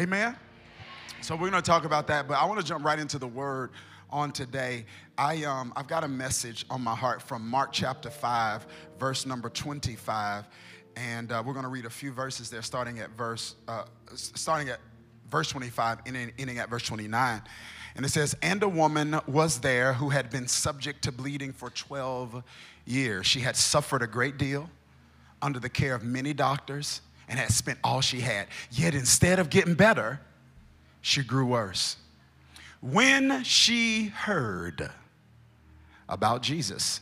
[0.00, 0.34] Amen?
[1.20, 3.26] So we're going to talk about that, but I want to jump right into the
[3.26, 3.68] word
[4.08, 4.86] on today.
[5.18, 8.66] I, um, I've got a message on my heart from Mark chapter 5,
[8.98, 10.46] verse number 25.
[10.96, 13.84] And uh, we're going to read a few verses there, starting at verse, uh,
[14.14, 14.80] starting at
[15.30, 17.42] verse 25, ending, ending at verse 29.
[17.94, 21.68] And it says, And a woman was there who had been subject to bleeding for
[21.68, 22.42] 12
[22.86, 23.26] years.
[23.26, 24.70] She had suffered a great deal
[25.42, 28.48] under the care of many doctors and had spent all she had.
[28.72, 30.20] Yet instead of getting better,
[31.00, 31.96] she grew worse.
[32.80, 34.90] When she heard
[36.08, 37.00] about Jesus,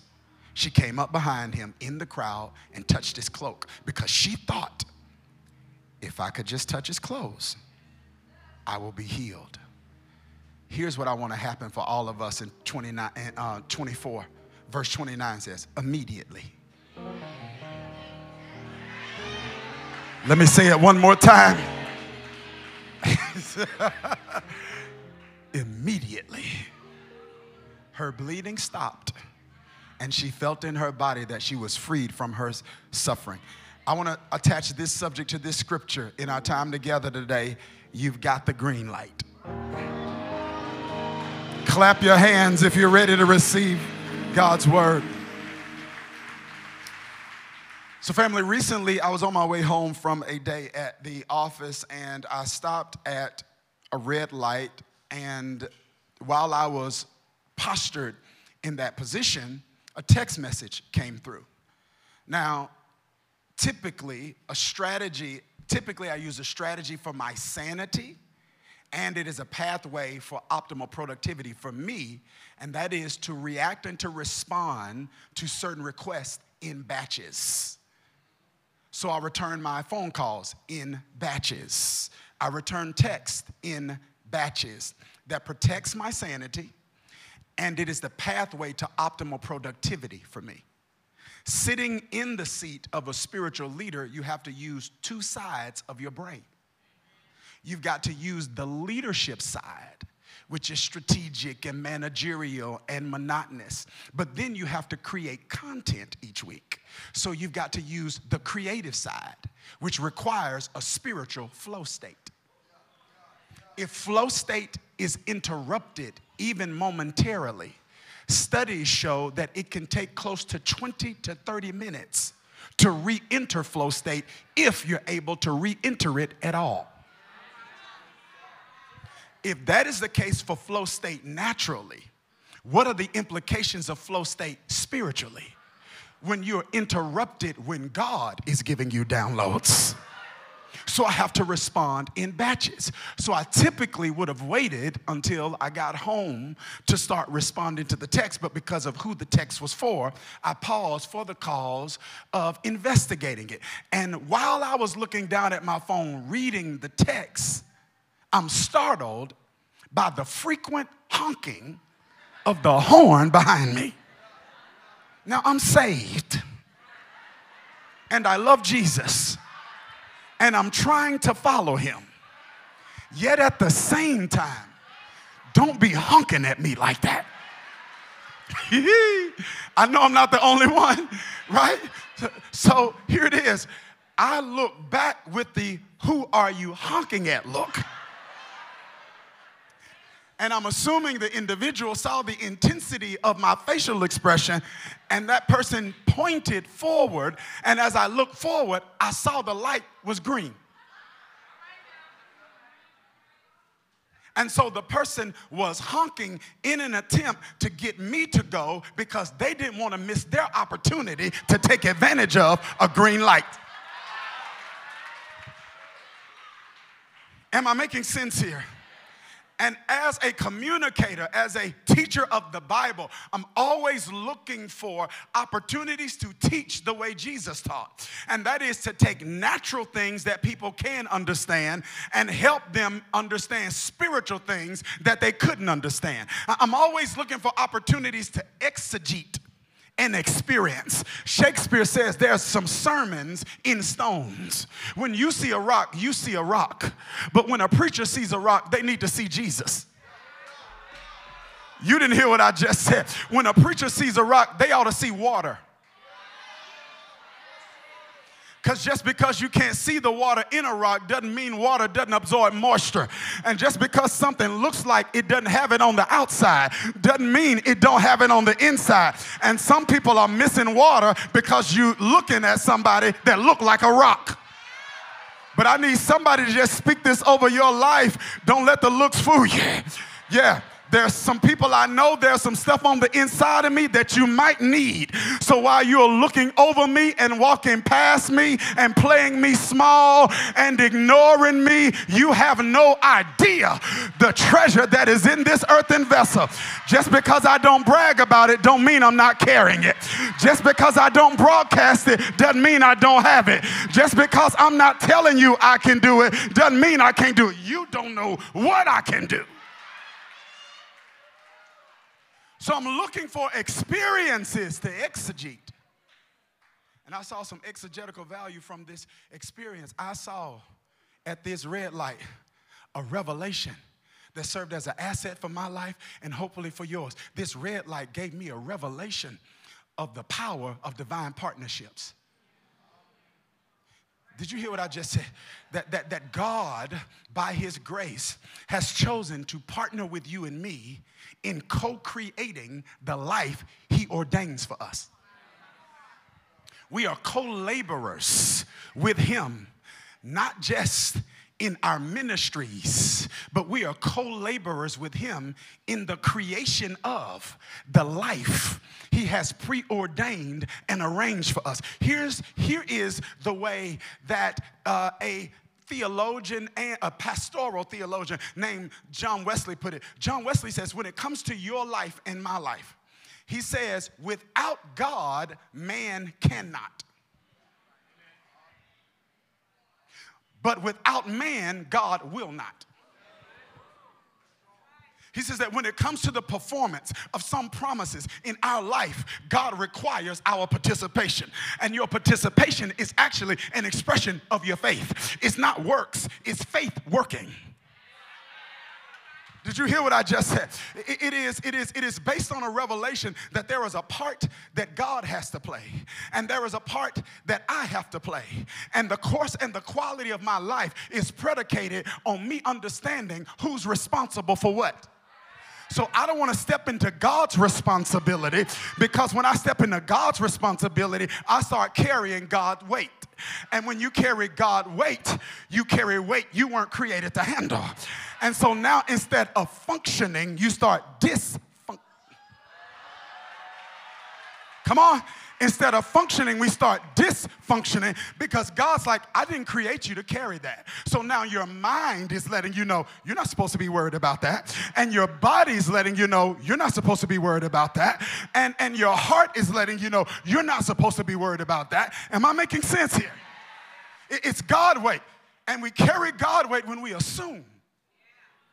[0.53, 4.85] she came up behind him in the crowd and touched his cloak because she thought,
[6.03, 7.57] if I could just touch his clothes,
[8.67, 9.59] I will be healed.
[10.69, 14.27] Here's what I want to happen for all of us in 29, uh, 24.
[14.71, 16.45] Verse 29 says, immediately.
[20.27, 21.59] Let me say it one more time.
[25.55, 26.45] Immediately,
[27.93, 29.13] her bleeding stopped,
[30.01, 32.53] and she felt in her body that she was freed from her
[32.91, 33.41] suffering.
[33.87, 37.57] I want to attach this subject to this scripture in our time together today.
[37.93, 39.23] You've got the green light.
[41.65, 43.81] Clap your hands if you're ready to receive
[44.35, 45.03] God's word.
[48.01, 51.85] So, family, recently I was on my way home from a day at the office
[51.91, 53.43] and I stopped at
[53.91, 54.71] a red light.
[55.11, 55.69] And
[56.25, 57.07] while I was
[57.57, 58.15] postured
[58.63, 59.65] in that position,
[59.97, 61.45] a text message came through.
[62.29, 62.71] Now,
[63.57, 68.15] typically, a strategy, typically, I use a strategy for my sanity
[68.93, 72.21] and it is a pathway for optimal productivity for me,
[72.59, 77.78] and that is to react and to respond to certain requests in batches.
[78.91, 82.11] So I return my phone calls in batches.
[82.41, 83.99] I return text in
[84.31, 84.95] batches.
[85.27, 86.71] That protects my sanity,
[87.59, 90.65] and it is the pathway to optimal productivity for me.
[91.45, 96.01] Sitting in the seat of a spiritual leader, you have to use two sides of
[96.01, 96.45] your brain.
[97.65, 99.97] You've got to use the leadership side
[100.49, 103.87] which is strategic and managerial and monotonous.
[104.15, 106.81] But then you have to create content each week.
[107.13, 109.37] So you've got to use the creative side,
[109.81, 112.31] which requires a spiritual flow state.
[113.77, 117.75] If flow state is interrupted, even momentarily,
[118.27, 122.33] studies show that it can take close to 20 to 30 minutes
[122.79, 124.25] to re enter flow state
[124.57, 126.93] if you're able to re enter it at all.
[129.49, 132.03] If that is the case for flow state naturally,
[132.63, 135.55] what are the implications of flow state spiritually?
[136.21, 139.95] When you're interrupted when God is giving you downloads.
[140.87, 142.93] So I have to respond in batches.
[143.19, 148.07] So I typically would have waited until I got home to start responding to the
[148.07, 150.13] text, but because of who the text was for,
[150.45, 151.99] I paused for the cause
[152.35, 153.61] of investigating it.
[153.93, 157.65] And while I was looking down at my phone reading the text,
[158.33, 159.35] I'm startled
[159.93, 161.81] by the frequent honking
[162.45, 163.95] of the horn behind me.
[165.25, 166.43] Now, I'm saved
[168.11, 169.37] and I love Jesus
[170.41, 171.99] and I'm trying to follow him.
[173.15, 174.69] Yet at the same time,
[175.55, 177.27] don't be honking at me like that.
[179.77, 181.09] I know I'm not the only one,
[181.51, 181.79] right?
[182.51, 183.67] So here it is.
[184.17, 187.79] I look back with the who are you honking at look.
[190.41, 194.63] And I'm assuming the individual saw the intensity of my facial expression,
[195.11, 197.39] and that person pointed forward.
[197.65, 200.55] And as I looked forward, I saw the light was green.
[204.37, 209.33] And so the person was honking in an attempt to get me to go because
[209.33, 213.43] they didn't want to miss their opportunity to take advantage of a green light.
[217.53, 218.65] Am I making sense here?
[219.61, 226.17] And as a communicator, as a teacher of the Bible, I'm always looking for opportunities
[226.19, 228.09] to teach the way Jesus taught.
[228.29, 231.83] And that is to take natural things that people can understand
[232.15, 236.29] and help them understand spiritual things that they couldn't understand.
[236.47, 239.39] I'm always looking for opportunities to exegete
[239.99, 241.05] an experience.
[241.25, 244.67] Shakespeare says there's some sermons in stones.
[244.95, 246.93] When you see a rock, you see a rock.
[247.33, 249.87] But when a preacher sees a rock, they need to see Jesus.
[251.83, 253.07] You didn't hear what I just said.
[253.31, 255.59] When a preacher sees a rock, they ought to see water.
[258.69, 262.13] Because just because you can't see the water in a rock doesn't mean water doesn't
[262.13, 263.09] absorb moisture.
[263.47, 267.63] And just because something looks like it doesn't have it on the outside doesn't mean
[267.65, 269.15] it don't have it on the inside.
[269.43, 273.91] And some people are missing water because you looking at somebody that look like a
[273.91, 274.39] rock.
[275.57, 278.19] But I need somebody to just speak this over your life.
[278.45, 279.63] Don't let the looks fool you.
[280.31, 280.61] Yeah.
[280.91, 284.27] There's some people I know, there's some stuff on the inside of me that you
[284.27, 285.13] might need.
[285.41, 290.81] So while you're looking over me and walking past me and playing me small and
[290.81, 293.81] ignoring me, you have no idea
[294.19, 296.49] the treasure that is in this earthen vessel.
[296.87, 299.97] Just because I don't brag about it, don't mean I'm not carrying it.
[300.39, 303.65] Just because I don't broadcast it, doesn't mean I don't have it.
[303.91, 307.51] Just because I'm not telling you I can do it, doesn't mean I can't do
[307.51, 307.57] it.
[307.63, 309.45] You don't know what I can do.
[312.59, 315.59] So I'm looking for experiences to exegete.
[317.07, 319.95] And I saw some exegetical value from this experience.
[319.99, 320.61] I saw
[321.25, 322.19] at this red light
[322.95, 323.75] a revelation
[324.35, 327.15] that served as an asset for my life and hopefully for yours.
[327.35, 329.39] This red light gave me a revelation
[329.97, 332.15] of the power of divine partnerships.
[334.39, 335.25] Did you hear what I just said?
[335.73, 336.99] That, that, that God,
[337.35, 338.39] by His grace,
[338.69, 341.01] has chosen to partner with you and me
[341.43, 345.11] in co creating the life He ordains for us.
[346.91, 348.65] We are co laborers
[348.95, 349.69] with Him,
[350.23, 351.19] not just
[351.59, 355.55] in our ministries, but we are co laborers with Him
[355.87, 357.59] in the creation of
[357.91, 358.81] the life
[359.11, 361.81] He has preordained and arranged for us.
[362.01, 363.99] Here's, here is the way
[364.29, 365.51] that uh, a
[365.89, 370.03] theologian and a pastoral theologian named John Wesley put it.
[370.19, 372.97] John Wesley says, when it comes to your life and my life,
[373.47, 377.03] he says, without God, man cannot.
[380.63, 382.85] But without man, God will not.
[385.39, 389.25] He says that when it comes to the performance of some promises in our life,
[389.49, 391.53] God requires our participation.
[391.81, 395.39] And your participation is actually an expression of your faith.
[395.41, 397.47] It's not works, it's faith working.
[399.65, 400.71] Did you hear what I just said?
[401.07, 404.03] It, it, is, it, is, it is based on a revelation that there is a
[404.03, 404.43] part
[404.75, 405.83] that God has to play,
[406.33, 408.43] and there is a part that I have to play.
[408.93, 413.87] And the course and the quality of my life is predicated on me understanding who's
[413.87, 415.07] responsible for what.
[415.91, 418.65] So I don't want to step into God's responsibility
[418.99, 423.11] because when I step into God's responsibility, I start carrying God's weight.
[423.73, 425.37] And when you carry God weight,
[425.71, 427.85] you carry weight you weren't created to handle.
[428.41, 431.59] And so now instead of functioning, you start dysfunctioning.
[434.85, 435.23] Come on.
[435.61, 440.59] Instead of functioning, we start dysfunctioning because God's like, I didn't create you to carry
[440.59, 440.87] that.
[441.07, 444.41] So now your mind is letting you know you're not supposed to be worried about
[444.43, 444.77] that.
[444.95, 448.25] And your body's letting you know you're not supposed to be worried about that.
[448.55, 451.91] And, and your heart is letting you know you're not supposed to be worried about
[451.91, 452.15] that.
[452.31, 453.33] Am I making sense here?
[454.31, 455.23] It's God weight.
[455.67, 457.65] And we carry God weight when we assume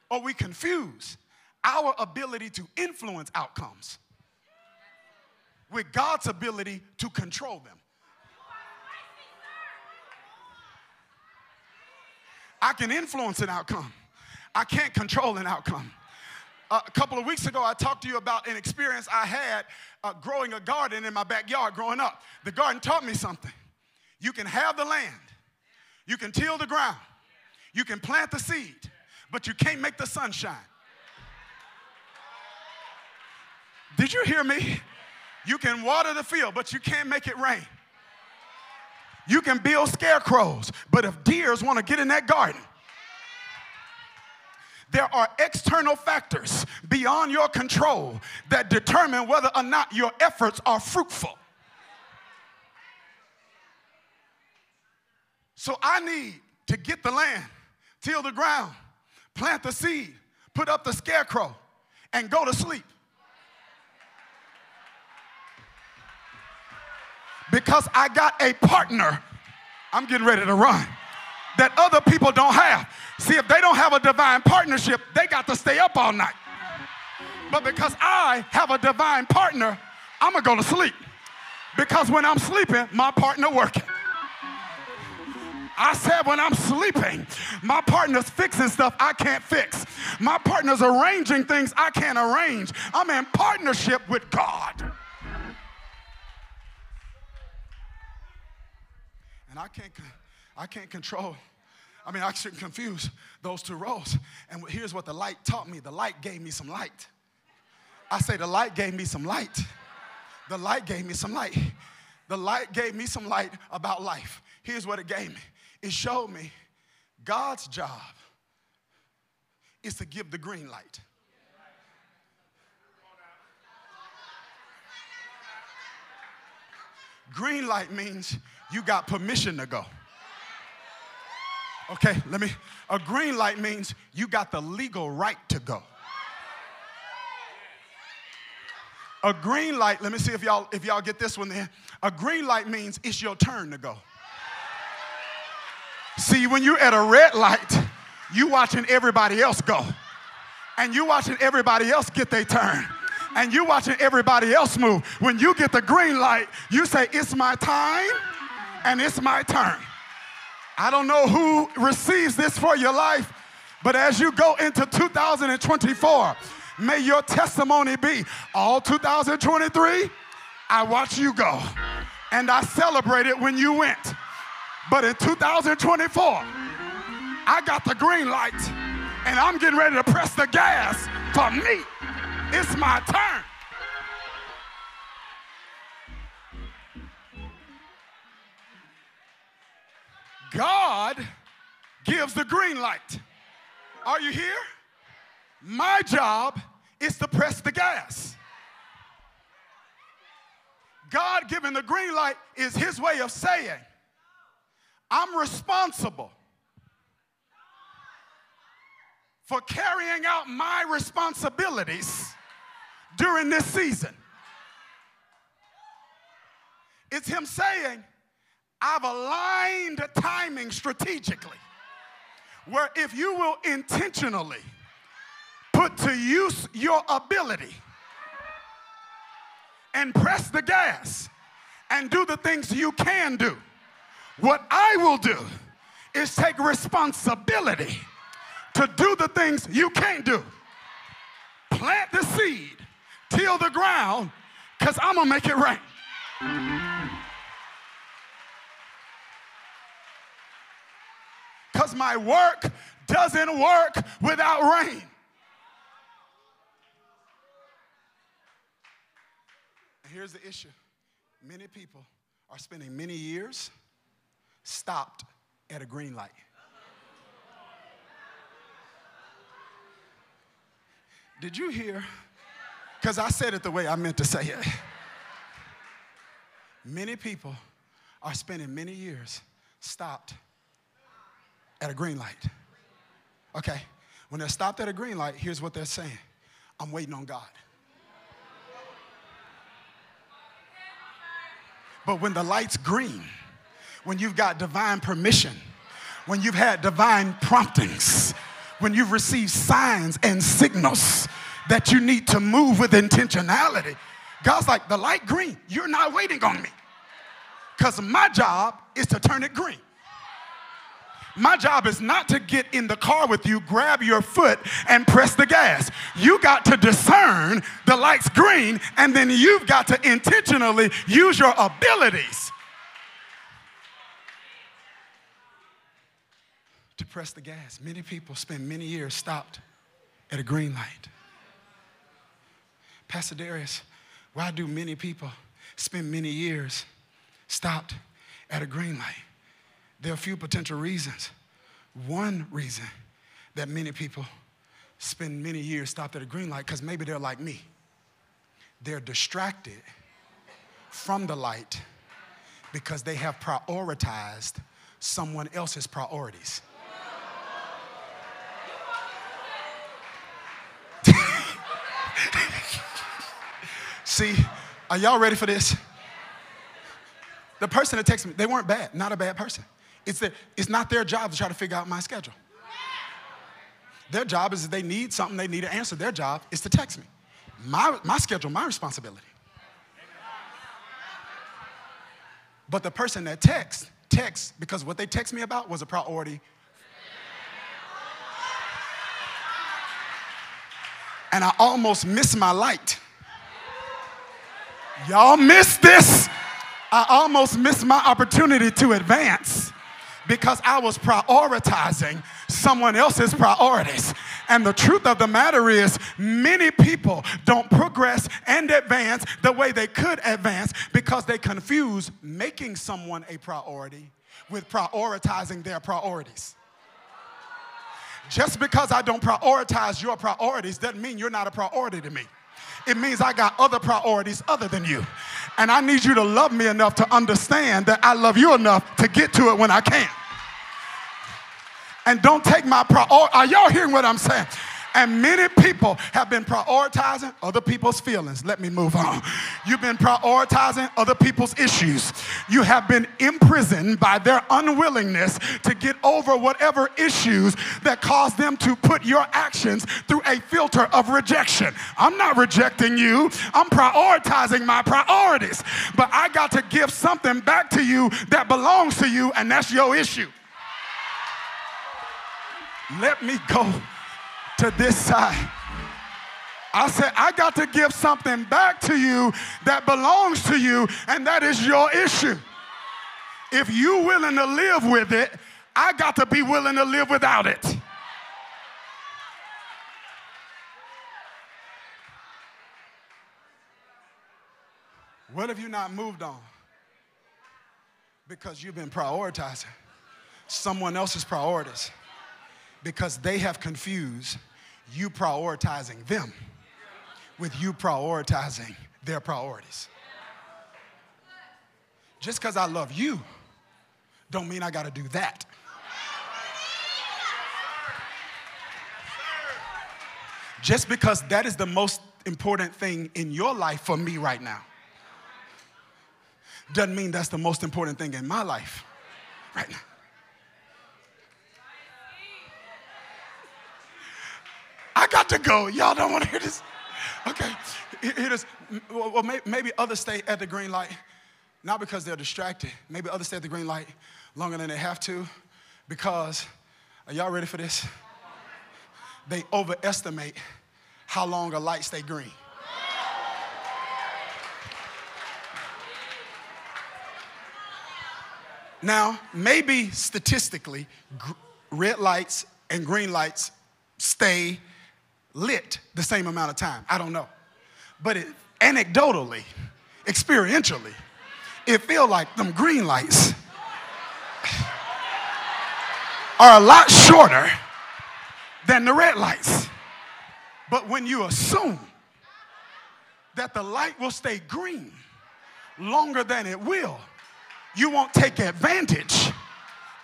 [0.09, 1.17] or we confuse
[1.63, 3.97] our ability to influence outcomes
[5.71, 7.77] with God's ability to control them.
[12.61, 13.93] I can influence an outcome.
[14.53, 15.91] I can't control an outcome.
[16.71, 19.65] Uh, a couple of weeks ago, I talked to you about an experience I had
[20.03, 22.21] uh, growing a garden in my backyard growing up.
[22.43, 23.51] The garden taught me something.
[24.19, 25.13] You can have the land,
[26.07, 26.97] you can till the ground,
[27.73, 28.75] you can plant the seed,
[29.31, 30.55] but you can't make the sun shine.
[33.97, 34.79] Did you hear me?
[35.45, 37.65] You can water the field, but you can't make it rain.
[39.27, 42.61] You can build scarecrows, but if deers want to get in that garden,
[44.91, 50.79] there are external factors beyond your control that determine whether or not your efforts are
[50.79, 51.37] fruitful.
[55.55, 56.35] So I need
[56.67, 57.43] to get the land,
[58.01, 58.71] till the ground,
[59.33, 60.13] plant the seed,
[60.53, 61.55] put up the scarecrow,
[62.13, 62.83] and go to sleep.
[67.51, 69.21] Because I got a partner.
[69.93, 70.85] I'm getting ready to run
[71.57, 72.89] that other people don't have.
[73.19, 76.33] See, if they don't have a divine partnership, they got to stay up all night.
[77.51, 79.79] But because I have a divine partner,
[80.19, 80.93] I'm gonna go to sleep.
[81.77, 83.83] Because when I'm sleeping, my partner working.
[85.77, 87.27] I said when I'm sleeping,
[87.61, 89.85] my partner's fixing stuff I can't fix.
[90.19, 92.71] My partner's arranging things I can't arrange.
[92.93, 94.91] I'm in partnership with God.
[99.55, 99.93] And I can't,
[100.57, 101.33] I can't control,
[102.05, 103.09] I mean, I shouldn't confuse
[103.41, 104.17] those two roles.
[104.49, 107.07] And here's what the light taught me the light gave me some light.
[108.11, 109.57] I say, the light gave me some light.
[110.49, 111.57] The light gave me some light.
[112.27, 114.41] The light gave me some light about life.
[114.61, 115.39] Here's what it gave me
[115.81, 116.51] it showed me
[117.23, 118.01] God's job
[119.83, 120.99] is to give the green light.
[127.33, 128.37] Green light means
[128.71, 129.85] you got permission to go.
[131.91, 132.51] Okay, let me.
[132.89, 135.83] A green light means you got the legal right to go.
[139.23, 141.69] A green light, let me see if y'all if y'all get this one then.
[142.03, 143.97] A green light means it's your turn to go.
[146.17, 147.79] See, when you're at a red light,
[148.33, 149.85] you watching everybody else go.
[150.77, 152.85] And you watching everybody else get their turn.
[153.35, 155.05] And you watching everybody else move.
[155.19, 158.09] When you get the green light, you say, It's my time
[158.85, 159.75] and it's my turn.
[160.77, 163.33] I don't know who receives this for your life,
[163.83, 166.35] but as you go into 2024,
[166.79, 168.23] may your testimony be
[168.53, 170.09] all 2023,
[170.69, 171.61] I watched you go
[172.31, 174.13] and I celebrated when you went.
[174.91, 176.23] But in 2024,
[177.47, 178.53] I got the green light
[179.25, 181.83] and I'm getting ready to press the gas for me.
[182.51, 183.34] It's my turn.
[192.05, 193.19] Gives the green light.
[194.05, 194.53] Are you here?
[195.61, 196.59] My job
[196.99, 198.35] is to press the gas.
[201.09, 203.79] God giving the green light is his way of saying,
[205.09, 206.31] I'm responsible
[209.43, 212.25] for carrying out my responsibilities
[213.17, 214.15] during this season.
[217.11, 218.03] It's him saying,
[218.81, 221.57] I've aligned timing strategically.
[222.67, 224.63] Where if you will intentionally
[225.73, 227.75] put to use your ability
[229.93, 231.29] and press the gas
[231.91, 233.55] and do the things you can do,
[234.39, 235.37] what I will do
[236.13, 237.99] is take responsibility
[238.73, 240.43] to do the things you can't do.
[241.71, 242.77] Plant the seed,
[243.29, 244.31] till the ground,
[244.79, 245.79] because I'm gonna make it rain.
[251.85, 252.73] Because my work
[253.05, 255.03] doesn't work without rain.
[260.03, 260.69] And here's the issue
[261.43, 262.03] many people
[262.49, 263.69] are spending many years
[264.63, 265.25] stopped
[265.69, 266.31] at a green light.
[271.39, 272.03] Did you hear?
[272.99, 274.67] Because I said it the way I meant to say it.
[276.83, 277.55] Many people
[278.23, 279.41] are spending many years
[279.79, 280.33] stopped
[281.85, 282.35] at a green light.
[283.55, 283.79] Okay,
[284.29, 286.17] when they're stopped at a green light, here's what they're saying
[286.79, 287.43] I'm waiting on God.
[292.05, 293.23] But when the light's green,
[294.03, 295.53] when you've got divine permission,
[296.25, 298.33] when you've had divine promptings,
[298.79, 301.27] when you've received signs and signals
[301.69, 303.95] that you need to move with intentionality,
[304.43, 306.69] God's like, the light green, you're not waiting on me.
[307.77, 309.77] Because my job is to turn it green.
[311.35, 315.05] My job is not to get in the car with you, grab your foot, and
[315.05, 315.91] press the gas.
[316.15, 321.53] You got to discern the light's green, and then you've got to intentionally use your
[321.57, 322.51] abilities
[326.97, 327.79] to press the gas.
[327.83, 329.59] Many people spend many years stopped
[330.31, 331.09] at a green light.
[333.07, 333.81] Pastor Darius,
[334.33, 335.29] why do many people
[335.75, 336.85] spend many years
[337.47, 337.95] stopped
[338.49, 339.23] at a green light?
[340.01, 341.29] There are a few potential reasons.
[342.07, 342.85] One reason
[343.55, 344.25] that many people
[344.97, 347.61] spend many years stopped at a green light, because maybe they're like me.
[348.81, 349.81] They're distracted
[350.89, 351.81] from the light
[352.73, 354.55] because they have prioritized
[354.99, 356.61] someone else's priorities.
[364.03, 364.35] See,
[364.89, 365.75] are y'all ready for this?
[367.59, 369.63] The person that texted me, they weren't bad, not a bad person.
[370.05, 372.33] It's, the, it's not their job to try to figure out my schedule.
[374.11, 375.95] Their job is if they need something, they need an answer.
[375.95, 377.05] Their job is to text me.
[377.65, 379.21] My, my schedule, my responsibility.
[382.69, 386.39] But the person that texts, texts because what they text me about was a priority.
[391.31, 392.99] And I almost missed my light.
[395.09, 396.29] Y'all missed this.
[396.91, 399.73] I almost missed my opportunity to advance
[400.27, 404.13] because I was prioritizing someone else's priorities.
[404.49, 409.71] And the truth of the matter is, many people don't progress and advance the way
[409.71, 414.11] they could advance because they confuse making someone a priority
[414.49, 416.55] with prioritizing their priorities.
[418.29, 422.23] Just because I don't prioritize your priorities doesn't mean you're not a priority to me.
[422.87, 425.05] It means I got other priorities other than you.
[425.57, 428.95] And I need you to love me enough to understand that I love you enough
[428.97, 430.07] to get to it when I can.
[432.05, 433.33] And don't take my priority.
[433.33, 434.45] Are y'all hearing what I'm saying?
[434.95, 438.45] And many people have been prioritizing other people's feelings.
[438.45, 439.21] Let me move on.
[439.67, 442.13] You've been prioritizing other people's issues.
[442.49, 448.55] You have been imprisoned by their unwillingness to get over whatever issues that cause them
[448.57, 451.73] to put your actions through a filter of rejection.
[451.97, 455.61] I'm not rejecting you, I'm prioritizing my priorities.
[455.97, 459.73] But I got to give something back to you that belongs to you, and that's
[459.73, 460.31] your issue.
[463.01, 463.73] Let me go
[464.57, 465.49] to this side.
[466.73, 469.31] I said, I got to give something back to you
[469.65, 472.37] that belongs to you, and that is your issue.
[473.51, 475.31] If you willing to live with it,
[475.73, 477.77] I got to be willing to live without it.
[485.33, 486.39] What have you not moved on?
[488.27, 489.65] Because you've been prioritizing
[490.47, 491.91] someone else's priorities
[492.85, 494.37] because they have confused
[494.93, 496.31] you prioritizing them
[497.39, 499.89] with you prioritizing their priorities.
[502.19, 503.19] Just because I love you
[504.29, 505.45] don't mean I got to do that.
[510.61, 514.61] Just because that is the most important thing in your life for me right now
[516.73, 518.83] doesn't mean that's the most important thing in my life
[519.55, 519.77] right now.
[524.95, 525.67] I got to go.
[525.67, 526.63] Y'all don't want to hear this?
[527.27, 527.51] Okay.
[528.01, 528.45] It is.
[528.89, 530.89] Well, maybe others stay at the green light,
[531.63, 532.71] not because they're distracted.
[532.89, 533.87] Maybe others stay at the green light
[534.35, 535.27] longer than they have to
[535.87, 536.45] because,
[537.07, 537.85] are y'all ready for this?
[539.27, 540.35] They overestimate
[541.07, 542.31] how long a light stay green.
[548.81, 550.85] Now, maybe statistically,
[551.71, 553.51] red lights and green lights
[553.97, 554.59] stay
[555.35, 556.83] lit the same amount of time.
[556.89, 557.27] I don't know.
[558.01, 558.27] But it,
[558.61, 559.43] anecdotally,
[560.07, 560.93] experientially,
[561.67, 563.33] it feel like them green lights
[566.39, 567.49] are a lot shorter
[568.67, 569.67] than the red lights.
[570.71, 571.79] But when you assume
[573.35, 574.91] that the light will stay green
[575.77, 576.99] longer than it will,
[577.75, 579.31] you won't take advantage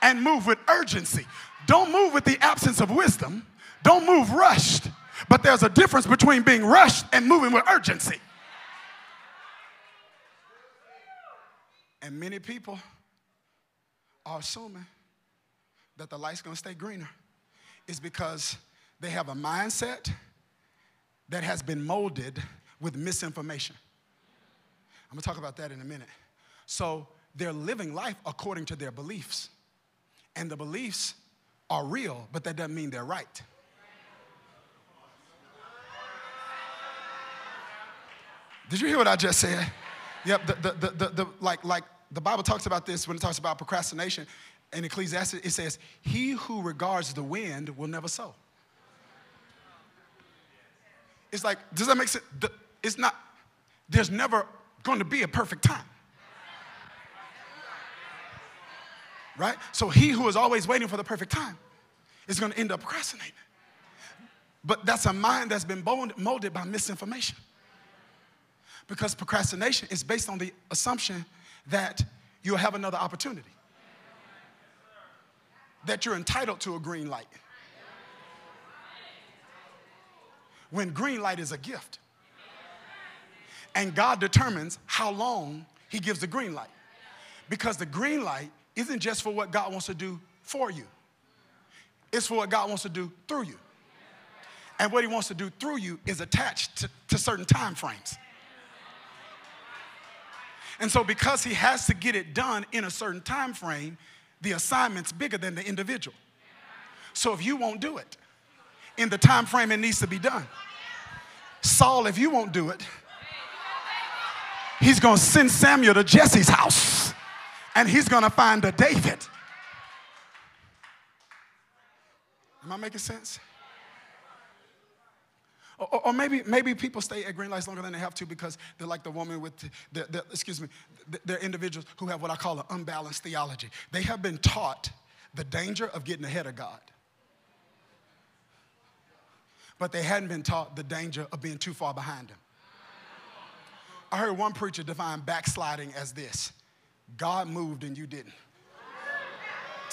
[0.02, 1.26] and move with urgency.
[1.68, 3.46] Don't move with the absence of wisdom.
[3.84, 4.90] Don't move rushed.
[5.30, 8.18] But there's a difference between being rushed and moving with urgency.
[12.02, 12.80] And many people
[14.26, 14.86] are assuming
[15.98, 17.10] that the light's gonna stay greener
[17.88, 18.58] is because
[19.00, 20.12] they have a mindset
[21.30, 22.42] that has been molded
[22.80, 23.76] with misinformation.
[25.10, 26.08] I'm gonna talk about that in a minute.
[26.66, 29.50] So they're living life according to their beliefs.
[30.36, 31.16] And the beliefs
[31.70, 33.42] are real, but that doesn't mean they're right.
[38.72, 39.70] Did you hear what I just said?
[40.26, 43.38] Yep, the, the, the, the, like, like the Bible talks about this when it talks
[43.38, 44.26] about procrastination.
[44.72, 48.34] In Ecclesiastes, it says, He who regards the wind will never sow.
[51.34, 52.24] It's like, does that make sense?
[52.82, 53.14] It's not,
[53.90, 54.48] there's never
[54.84, 55.86] going to be a perfect time.
[59.38, 59.58] Right?
[59.74, 61.58] So he who is always waiting for the perfect time
[62.30, 63.34] is going to end up procrastinating.
[64.64, 67.36] But that's a mind that's been molded by misinformation.
[68.92, 71.24] Because procrastination is based on the assumption
[71.68, 72.04] that
[72.44, 73.48] you'll have another opportunity,
[75.86, 77.26] that you're entitled to a green light.
[80.72, 82.00] When green light is a gift.
[83.76, 86.68] And God determines how long He gives the green light.
[87.50, 90.84] Because the green light isn't just for what God wants to do for you,
[92.12, 93.58] it's for what God wants to do through you.
[94.80, 98.18] And what He wants to do through you is attached to, to certain time frames.
[100.82, 103.98] And so because he has to get it done in a certain time frame,
[104.42, 106.16] the assignment's bigger than the individual.
[107.14, 108.18] So if you won't do it
[108.98, 110.46] in the time frame it needs to be done,
[111.62, 112.86] Saul, if you won't do it
[114.82, 117.14] He's going to send Samuel to Jesse's house
[117.76, 119.20] and he's going to find a David.
[122.66, 123.40] Am I making sense?
[125.82, 128.60] Or, or, maybe, maybe people stay at green lights longer than they have to because
[128.78, 130.68] they're like the woman with, the, the, excuse me,
[131.26, 133.70] they're individuals who have what I call an unbalanced theology.
[133.92, 134.92] They have been taught
[135.34, 136.80] the danger of getting ahead of God.
[139.80, 142.38] But they hadn't been taught the danger of being too far behind Him.
[144.12, 146.52] I heard one preacher define backsliding as this
[147.18, 148.34] God moved and you didn't.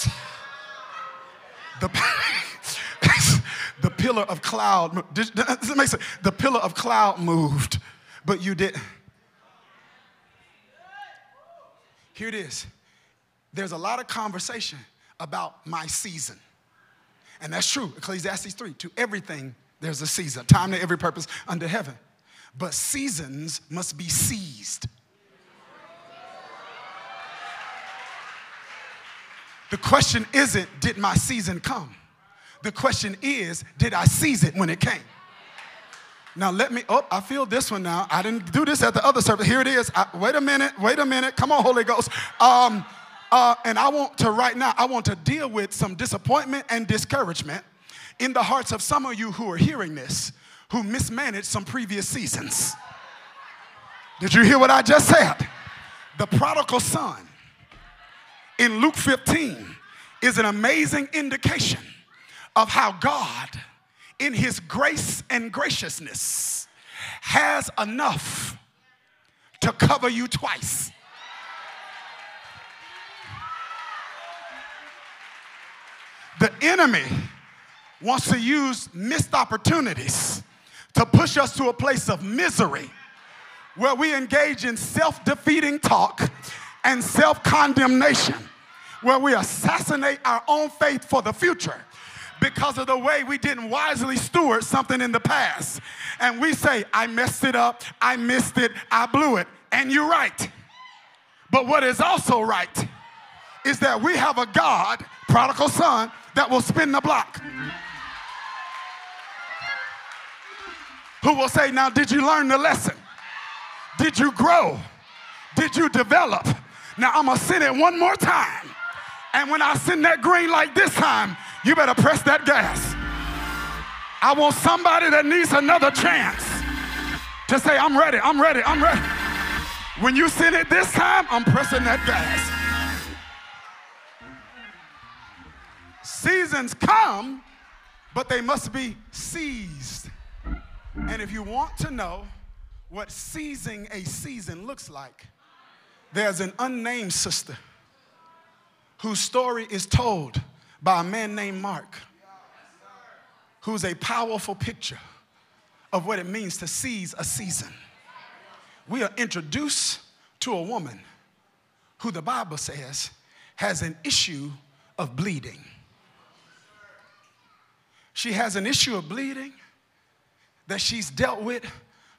[1.79, 1.87] The,
[3.99, 6.03] pillar of cloud, does it make sense?
[6.23, 7.79] The pillar of cloud moved,
[8.25, 8.81] but you didn't.
[12.13, 12.65] Here it is.
[13.53, 14.79] There's a lot of conversation
[15.19, 16.39] about my season.
[17.41, 17.93] And that's true.
[17.97, 21.93] Ecclesiastes 3 to everything there's a season, time to every purpose under heaven.
[22.57, 24.87] But seasons must be seized.
[29.71, 31.95] The question isn't, did my season come?
[32.61, 35.01] The question is, did I seize it when it came?
[36.35, 38.07] Now let me, oh, I feel this one now.
[38.09, 39.47] I didn't do this at the other service.
[39.47, 39.91] Here it is.
[39.95, 41.35] I, wait a minute, wait a minute.
[41.35, 42.09] Come on, Holy Ghost.
[42.39, 42.85] Um,
[43.31, 46.87] uh, and I want to, right now, I want to deal with some disappointment and
[46.87, 47.63] discouragement
[48.19, 50.31] in the hearts of some of you who are hearing this,
[50.71, 52.73] who mismanaged some previous seasons.
[54.19, 55.35] Did you hear what I just said?
[56.17, 57.27] The prodigal son
[58.57, 59.75] in Luke 15
[60.21, 61.79] is an amazing indication
[62.55, 63.49] of how God,
[64.19, 66.67] in his grace and graciousness,
[67.21, 68.57] has enough
[69.61, 70.91] to cover you twice.
[76.39, 77.03] The enemy
[78.01, 80.41] wants to use missed opportunities
[80.93, 82.89] to push us to a place of misery
[83.75, 86.31] where we engage in self defeating talk
[86.83, 88.35] and self condemnation,
[89.01, 91.75] where we assassinate our own faith for the future
[92.41, 95.81] because of the way we didn't wisely steward something in the past.
[96.19, 99.47] And we say, I messed it up, I missed it, I blew it.
[99.71, 100.49] And you're right.
[101.51, 102.87] But what is also right
[103.65, 107.41] is that we have a God, prodigal son, that will spin the block.
[111.23, 112.95] who will say, Now, did you learn the lesson?
[113.97, 114.79] Did you grow?
[115.55, 116.47] Did you develop?
[116.97, 118.67] Now, I'm gonna send it one more time.
[119.33, 121.37] And when I send that green light this time,
[121.69, 122.95] you better press that gas.
[124.23, 126.43] I want somebody that needs another chance
[127.47, 128.99] to say, I'm ready, I'm ready, I'm ready.
[130.01, 132.55] When you send it this time, I'm pressing that gas.
[136.03, 137.43] Seasons come,
[138.15, 140.09] but they must be seized.
[140.95, 142.25] And if you want to know
[142.89, 145.27] what seizing a season looks like,
[146.13, 147.55] there's an unnamed sister
[149.01, 150.41] whose story is told
[150.81, 151.97] by a man named Mark,
[153.61, 154.99] who's a powerful picture
[155.91, 157.73] of what it means to seize a season.
[158.87, 159.99] We are introduced
[160.41, 160.99] to a woman
[161.99, 163.11] who the Bible says
[163.55, 164.51] has an issue
[164.97, 165.59] of bleeding.
[168.13, 169.53] She has an issue of bleeding
[170.67, 171.65] that she's dealt with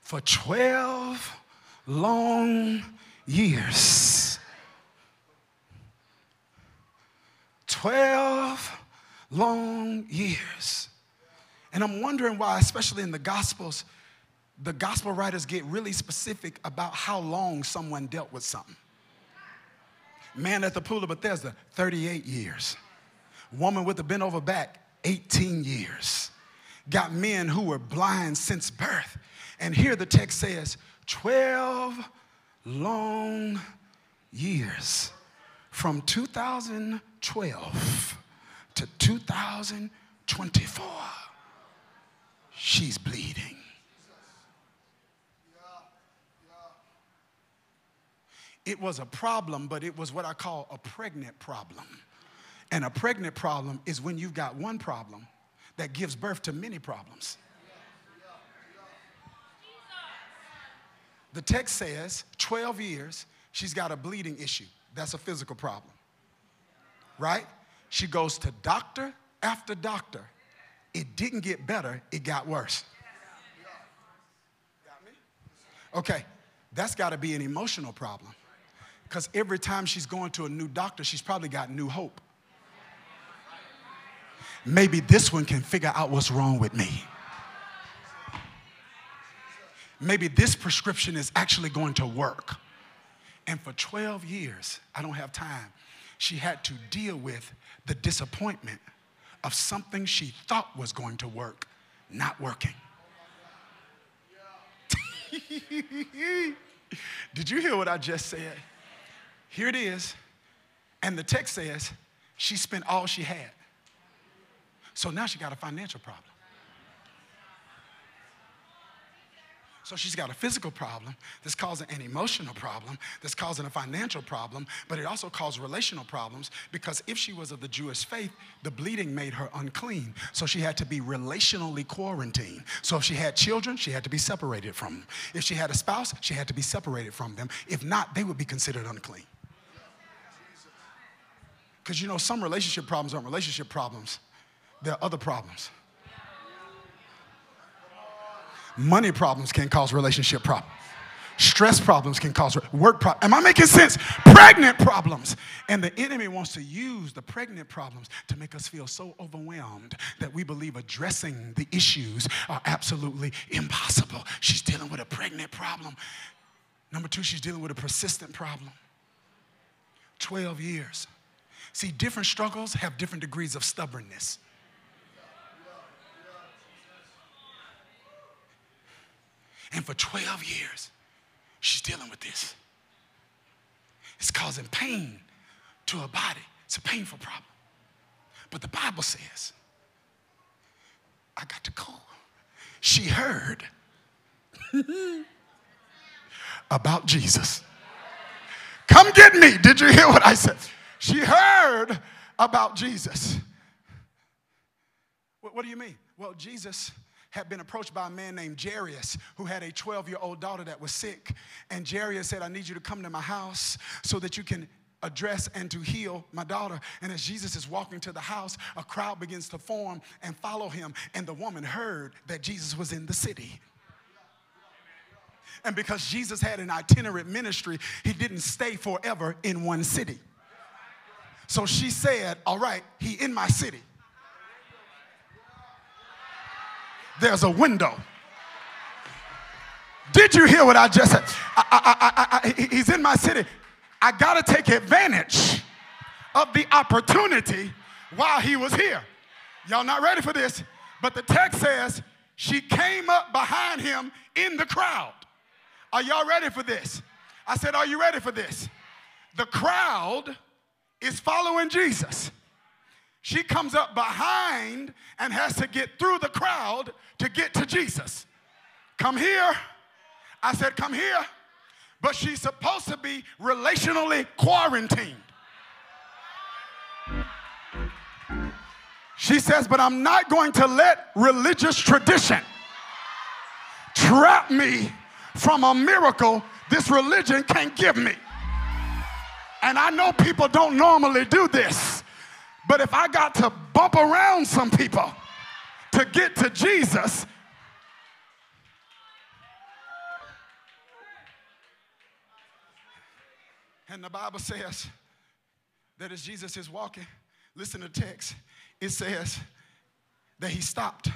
[0.01, 1.37] for 12
[1.87, 2.83] long
[3.27, 4.30] years.
[7.70, 8.78] 12
[9.30, 10.88] long years.
[11.72, 13.85] And I'm wondering why, especially in the Gospels,
[14.62, 18.76] the gospel writers get really specific about how long someone dealt with something.
[20.35, 22.76] Man at the pool of Bethesda, 38 years.
[23.56, 26.30] Woman with a bent over back, 18 years
[26.90, 29.16] got men who were blind since birth.
[29.61, 31.98] And here the text says 12
[32.64, 33.61] long
[34.33, 35.12] years
[35.81, 38.19] from 2012
[38.75, 40.85] to 2024.
[42.55, 43.57] She's bleeding.
[48.66, 51.87] It was a problem, but it was what I call a pregnant problem.
[52.71, 55.27] And a pregnant problem is when you've got one problem
[55.79, 57.38] that gives birth to many problems.
[61.33, 64.66] The text says 12 years, she's got a bleeding issue.
[64.94, 65.92] That's a physical problem.
[67.18, 67.46] Right?
[67.88, 70.24] She goes to doctor after doctor.
[70.94, 72.85] It didn't get better, it got worse.
[75.94, 76.24] Okay,
[76.72, 78.33] that's got to be an emotional problem.
[79.05, 82.20] Because every time she's going to a new doctor, she's probably got new hope
[84.64, 87.05] maybe this one can figure out what's wrong with me.
[90.00, 92.57] Maybe this prescription is actually going to work.
[93.51, 95.73] And for 12 years, I don't have time,
[96.19, 97.53] she had to deal with
[97.85, 98.81] the disappointment
[99.43, 101.67] of something she thought was going to work
[102.13, 102.75] not working.
[107.35, 108.55] Did you hear what I just said?
[109.49, 110.15] Here it is.
[111.03, 111.91] And the text says
[112.37, 113.51] she spent all she had.
[114.95, 116.23] So now she got a financial problem.
[119.90, 124.22] So she's got a physical problem that's causing an emotional problem, that's causing a financial
[124.22, 128.31] problem, but it also caused relational problems because if she was of the Jewish faith,
[128.62, 130.14] the bleeding made her unclean.
[130.33, 132.62] So she had to be relationally quarantined.
[132.83, 135.07] So if she had children, she had to be separated from them.
[135.35, 137.48] If she had a spouse, she had to be separated from them.
[137.66, 139.24] If not, they would be considered unclean.
[141.83, 144.20] Because you know, some relationship problems aren't relationship problems,
[144.83, 145.68] they're other problems.
[148.81, 150.73] Money problems can cause relationship problems.
[151.37, 153.25] Stress problems can cause work problems.
[153.25, 153.97] Am I making sense?
[154.27, 155.37] Pregnant problems.
[155.69, 159.95] And the enemy wants to use the pregnant problems to make us feel so overwhelmed
[160.19, 164.23] that we believe addressing the issues are absolutely impossible.
[164.40, 165.97] She's dealing with a pregnant problem.
[166.93, 168.71] Number two, she's dealing with a persistent problem.
[170.19, 171.07] 12 years.
[171.73, 174.38] See, different struggles have different degrees of stubbornness.
[179.72, 180.90] And for 12 years,
[181.61, 182.54] she's dealing with this.
[184.18, 185.20] It's causing pain
[185.87, 186.40] to her body.
[186.66, 187.44] It's a painful problem.
[188.50, 189.52] But the Bible says,
[191.37, 191.94] I got to go.
[192.80, 193.64] She heard
[196.70, 197.62] about Jesus.
[198.88, 199.56] Come get me.
[199.59, 200.56] Did you hear what I said?
[200.98, 201.98] She heard
[202.38, 203.38] about Jesus.
[205.40, 205.96] What do you mean?
[206.18, 206.92] Well, Jesus
[207.31, 210.64] had been approached by a man named Jairus who had a 12 year old daughter
[210.64, 211.33] that was sick.
[211.71, 214.69] And Jairus said, I need you to come to my house so that you can
[215.03, 216.79] address and to heal my daughter.
[217.03, 220.69] And as Jesus is walking to the house, a crowd begins to form and follow
[220.69, 220.95] him.
[221.14, 223.61] And the woman heard that Jesus was in the city.
[225.64, 230.19] And because Jesus had an itinerant ministry, he didn't stay forever in one city.
[231.47, 233.81] So she said, All right, he in my city.
[237.20, 237.94] There's a window.
[240.12, 241.22] Did you hear what I just said?
[241.56, 243.48] I, I, I, he's in my city.
[244.02, 245.62] I got to take advantage
[246.35, 247.70] of the opportunity
[248.16, 249.02] while he was here.
[249.68, 250.64] Y'all not ready for this?
[251.02, 252.02] But the text says
[252.37, 255.12] she came up behind him in the crowd.
[255.92, 257.02] Are y'all ready for this?
[257.46, 258.68] I said, Are you ready for this?
[259.37, 260.37] The crowd
[261.00, 262.30] is following Jesus.
[263.22, 268.26] She comes up behind and has to get through the crowd to get to Jesus.
[268.98, 269.52] Come here.
[270.42, 271.26] I said, Come here.
[272.02, 275.16] But she's supposed to be relationally quarantined.
[279.18, 282.40] She says, But I'm not going to let religious tradition
[283.94, 284.90] trap me
[285.37, 288.12] from a miracle this religion can't give me.
[289.62, 292.00] And I know people don't normally do this.
[292.70, 295.12] But if I got to bump around some people
[295.90, 297.26] to get to Jesus,
[303.88, 304.87] and the Bible says
[305.98, 307.09] that as Jesus is walking,
[307.56, 308.37] listen to the text,
[308.80, 309.40] it says
[310.38, 311.11] that he stopped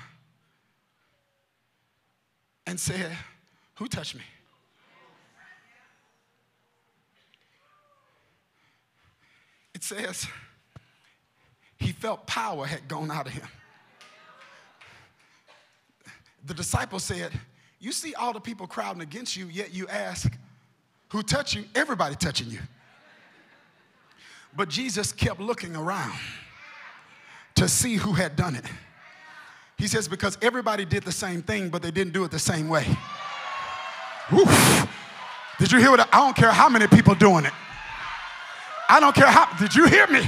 [2.67, 3.17] and said,
[3.77, 4.23] Who touched me?
[9.73, 10.27] It says,
[11.85, 13.47] he felt power had gone out of him.
[16.47, 17.31] The disciple said,
[17.79, 20.33] You see all the people crowding against you, yet you ask,
[21.11, 21.65] Who touched you?
[21.75, 22.61] Everybody touching you.
[24.57, 26.19] But Jesus kept looking around
[27.57, 28.65] to see who had done it.
[29.77, 32.69] He says, Because everybody did the same thing, but they didn't do it the same
[32.69, 32.87] way.
[34.33, 34.89] Oof.
[35.59, 36.01] Did you hear what?
[36.01, 37.53] I, I don't care how many people doing it.
[38.89, 39.55] I don't care how.
[39.59, 40.23] Did you hear me?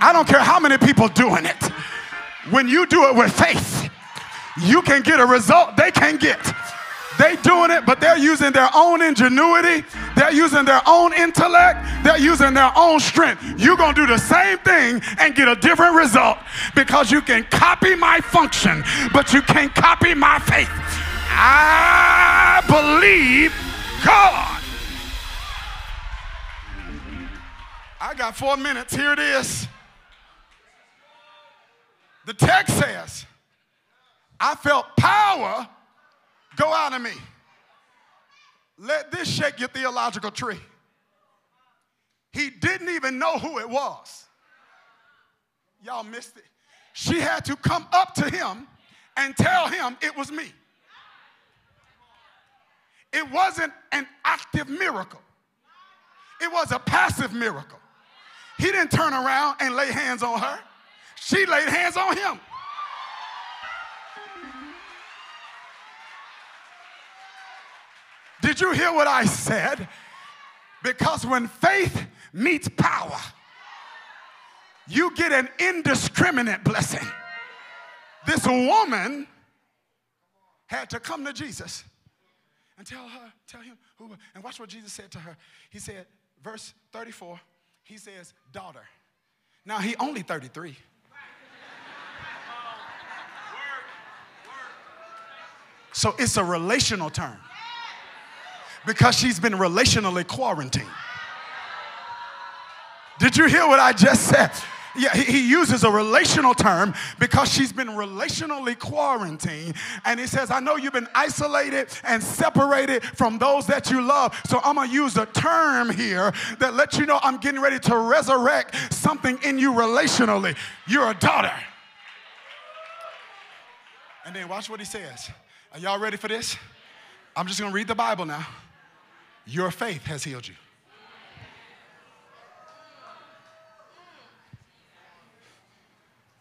[0.00, 1.62] I don't care how many people doing it.
[2.50, 3.90] When you do it with faith,
[4.62, 6.38] you can get a result they can get.
[7.18, 9.86] They doing it, but they're using their own ingenuity.
[10.14, 12.04] They're using their own intellect.
[12.04, 13.42] They're using their own strength.
[13.58, 16.38] You're going to do the same thing and get a different result
[16.74, 20.68] because you can copy my function, but you can't copy my faith.
[21.38, 23.54] I believe
[24.04, 24.62] God.
[27.98, 28.94] I got four minutes.
[28.94, 29.66] Here it is.
[32.26, 33.24] The text says,
[34.38, 35.66] I felt power
[36.56, 37.12] go out of me.
[38.78, 40.60] Let this shake your theological tree.
[42.32, 44.24] He didn't even know who it was.
[45.82, 46.44] Y'all missed it.
[46.92, 48.66] She had to come up to him
[49.16, 50.52] and tell him it was me.
[53.12, 55.22] It wasn't an active miracle,
[56.40, 57.78] it was a passive miracle.
[58.58, 60.58] He didn't turn around and lay hands on her,
[61.16, 62.40] she laid hands on him.
[68.42, 69.88] Did you hear what I said?
[70.82, 73.18] Because when faith meets power,
[74.86, 77.06] you get an indiscriminate blessing.
[78.26, 79.26] This woman
[80.66, 81.84] had to come to Jesus
[82.78, 85.36] and tell her, tell him who, and watch what Jesus said to her.
[85.70, 86.06] He said,
[86.42, 87.40] verse 34,
[87.84, 88.84] he says, daughter.
[89.64, 90.76] Now he only 33.
[95.96, 97.38] So it's a relational term
[98.84, 100.86] because she's been relationally quarantined.
[103.18, 104.50] Did you hear what I just said?
[104.94, 109.74] Yeah, he uses a relational term because she's been relationally quarantined.
[110.04, 114.38] And he says, I know you've been isolated and separated from those that you love.
[114.44, 117.78] So I'm going to use a term here that lets you know I'm getting ready
[117.78, 120.58] to resurrect something in you relationally.
[120.86, 121.54] You're a daughter.
[124.26, 125.30] And then watch what he says.
[125.72, 126.56] Are y'all ready for this?
[127.34, 128.46] I'm just going to read the Bible now.
[129.46, 130.54] Your faith has healed you.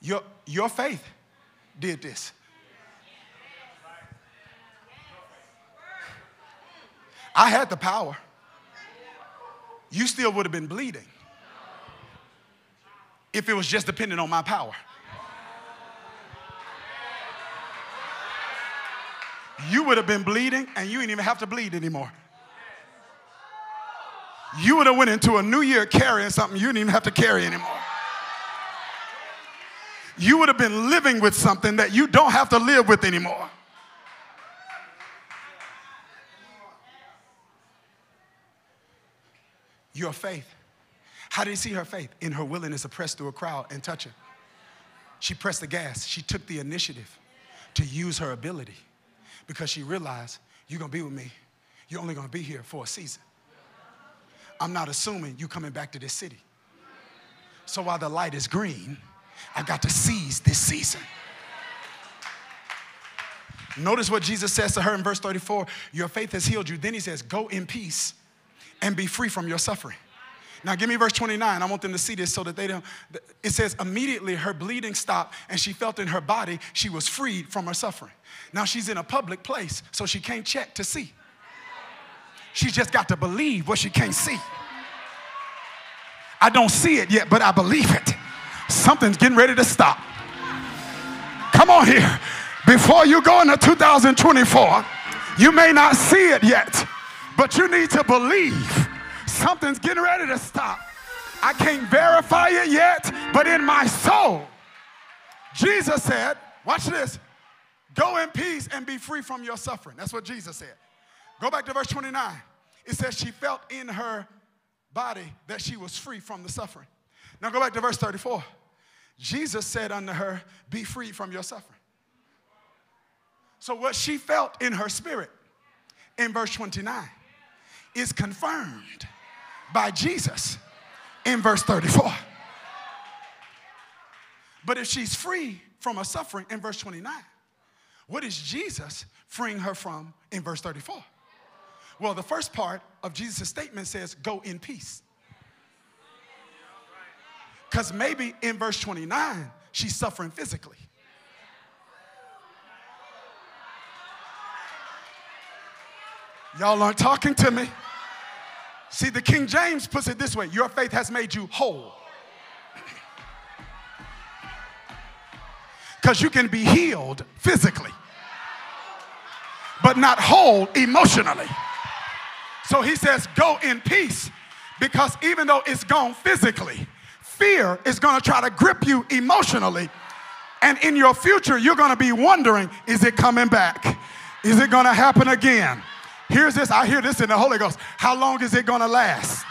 [0.01, 1.03] Your, your faith
[1.79, 2.31] did this.
[7.35, 8.15] I had the power.
[9.91, 11.05] You still would have been bleeding
[13.33, 14.73] if it was just dependent on my power.
[19.69, 22.11] You would have been bleeding and you didn't even have to bleed anymore
[24.59, 27.11] you would have went into a new year carrying something you didn't even have to
[27.11, 27.67] carry anymore.
[30.17, 33.49] You would have been living with something that you don't have to live with anymore.
[39.93, 40.47] Your faith.
[41.29, 42.09] How did he see her faith?
[42.21, 44.11] In her willingness to press through a crowd and touch her.
[45.19, 46.05] She pressed the gas.
[46.05, 47.19] She took the initiative
[47.73, 48.75] to use her ability
[49.47, 51.31] because she realized you're going to be with me.
[51.89, 53.21] You're only going to be here for a season.
[54.60, 56.39] I'm not assuming you coming back to this city.
[57.65, 58.97] So while the light is green,
[59.55, 61.01] I got to seize this season.
[63.77, 66.77] Notice what Jesus says to her in verse 34 Your faith has healed you.
[66.77, 68.13] Then he says, Go in peace
[68.81, 69.97] and be free from your suffering.
[70.65, 71.62] Now, give me verse 29.
[71.62, 72.84] I want them to see this so that they don't.
[73.43, 77.49] It says, Immediately her bleeding stopped and she felt in her body she was freed
[77.49, 78.12] from her suffering.
[78.51, 81.13] Now she's in a public place, so she can't check to see.
[82.54, 84.39] She just got to believe what she can't see.
[86.41, 88.13] I don't see it yet, but I believe it.
[88.67, 89.99] Something's getting ready to stop.
[91.54, 92.19] Come on here.
[92.65, 94.84] Before you go into 2024,
[95.38, 96.88] you may not see it yet,
[97.38, 98.89] but you need to believe
[99.35, 100.79] something's getting ready to stop.
[101.41, 104.41] I can't verify it yet, but in my soul,
[105.53, 107.19] Jesus said, watch this,
[107.93, 109.95] go in peace and be free from your suffering.
[109.97, 110.73] That's what Jesus said.
[111.39, 112.31] Go back to verse 29.
[112.85, 114.27] It says she felt in her
[114.93, 116.87] body that she was free from the suffering.
[117.41, 118.43] Now go back to verse 34.
[119.17, 121.79] Jesus said unto her, Be free from your suffering.
[123.59, 125.29] So, what she felt in her spirit
[126.17, 127.09] in verse 29
[127.95, 129.07] is confirmed
[129.73, 130.58] by Jesus
[131.25, 132.13] in verse 34.
[134.65, 137.13] But if she's free from her suffering in verse 29,
[138.08, 141.04] what is Jesus freeing her from in verse 34?
[141.99, 145.01] Well, the first part of Jesus' statement says, Go in peace.
[147.69, 150.78] Because maybe in verse 29, she's suffering physically.
[156.60, 157.67] Y'all aren't talking to me.
[158.89, 161.93] See, the King James puts it this way Your faith has made you whole.
[166.01, 167.89] Because you can be healed physically,
[169.81, 171.47] but not whole emotionally.
[172.65, 174.29] So he says, Go in peace.
[174.79, 176.86] Because even though it's gone physically,
[177.21, 179.89] fear is going to try to grip you emotionally.
[180.61, 183.97] And in your future, you're going to be wondering is it coming back?
[184.43, 185.81] Is it going to happen again?
[186.30, 187.78] Here's this I hear this in the Holy Ghost.
[187.97, 189.45] How long is it going to last?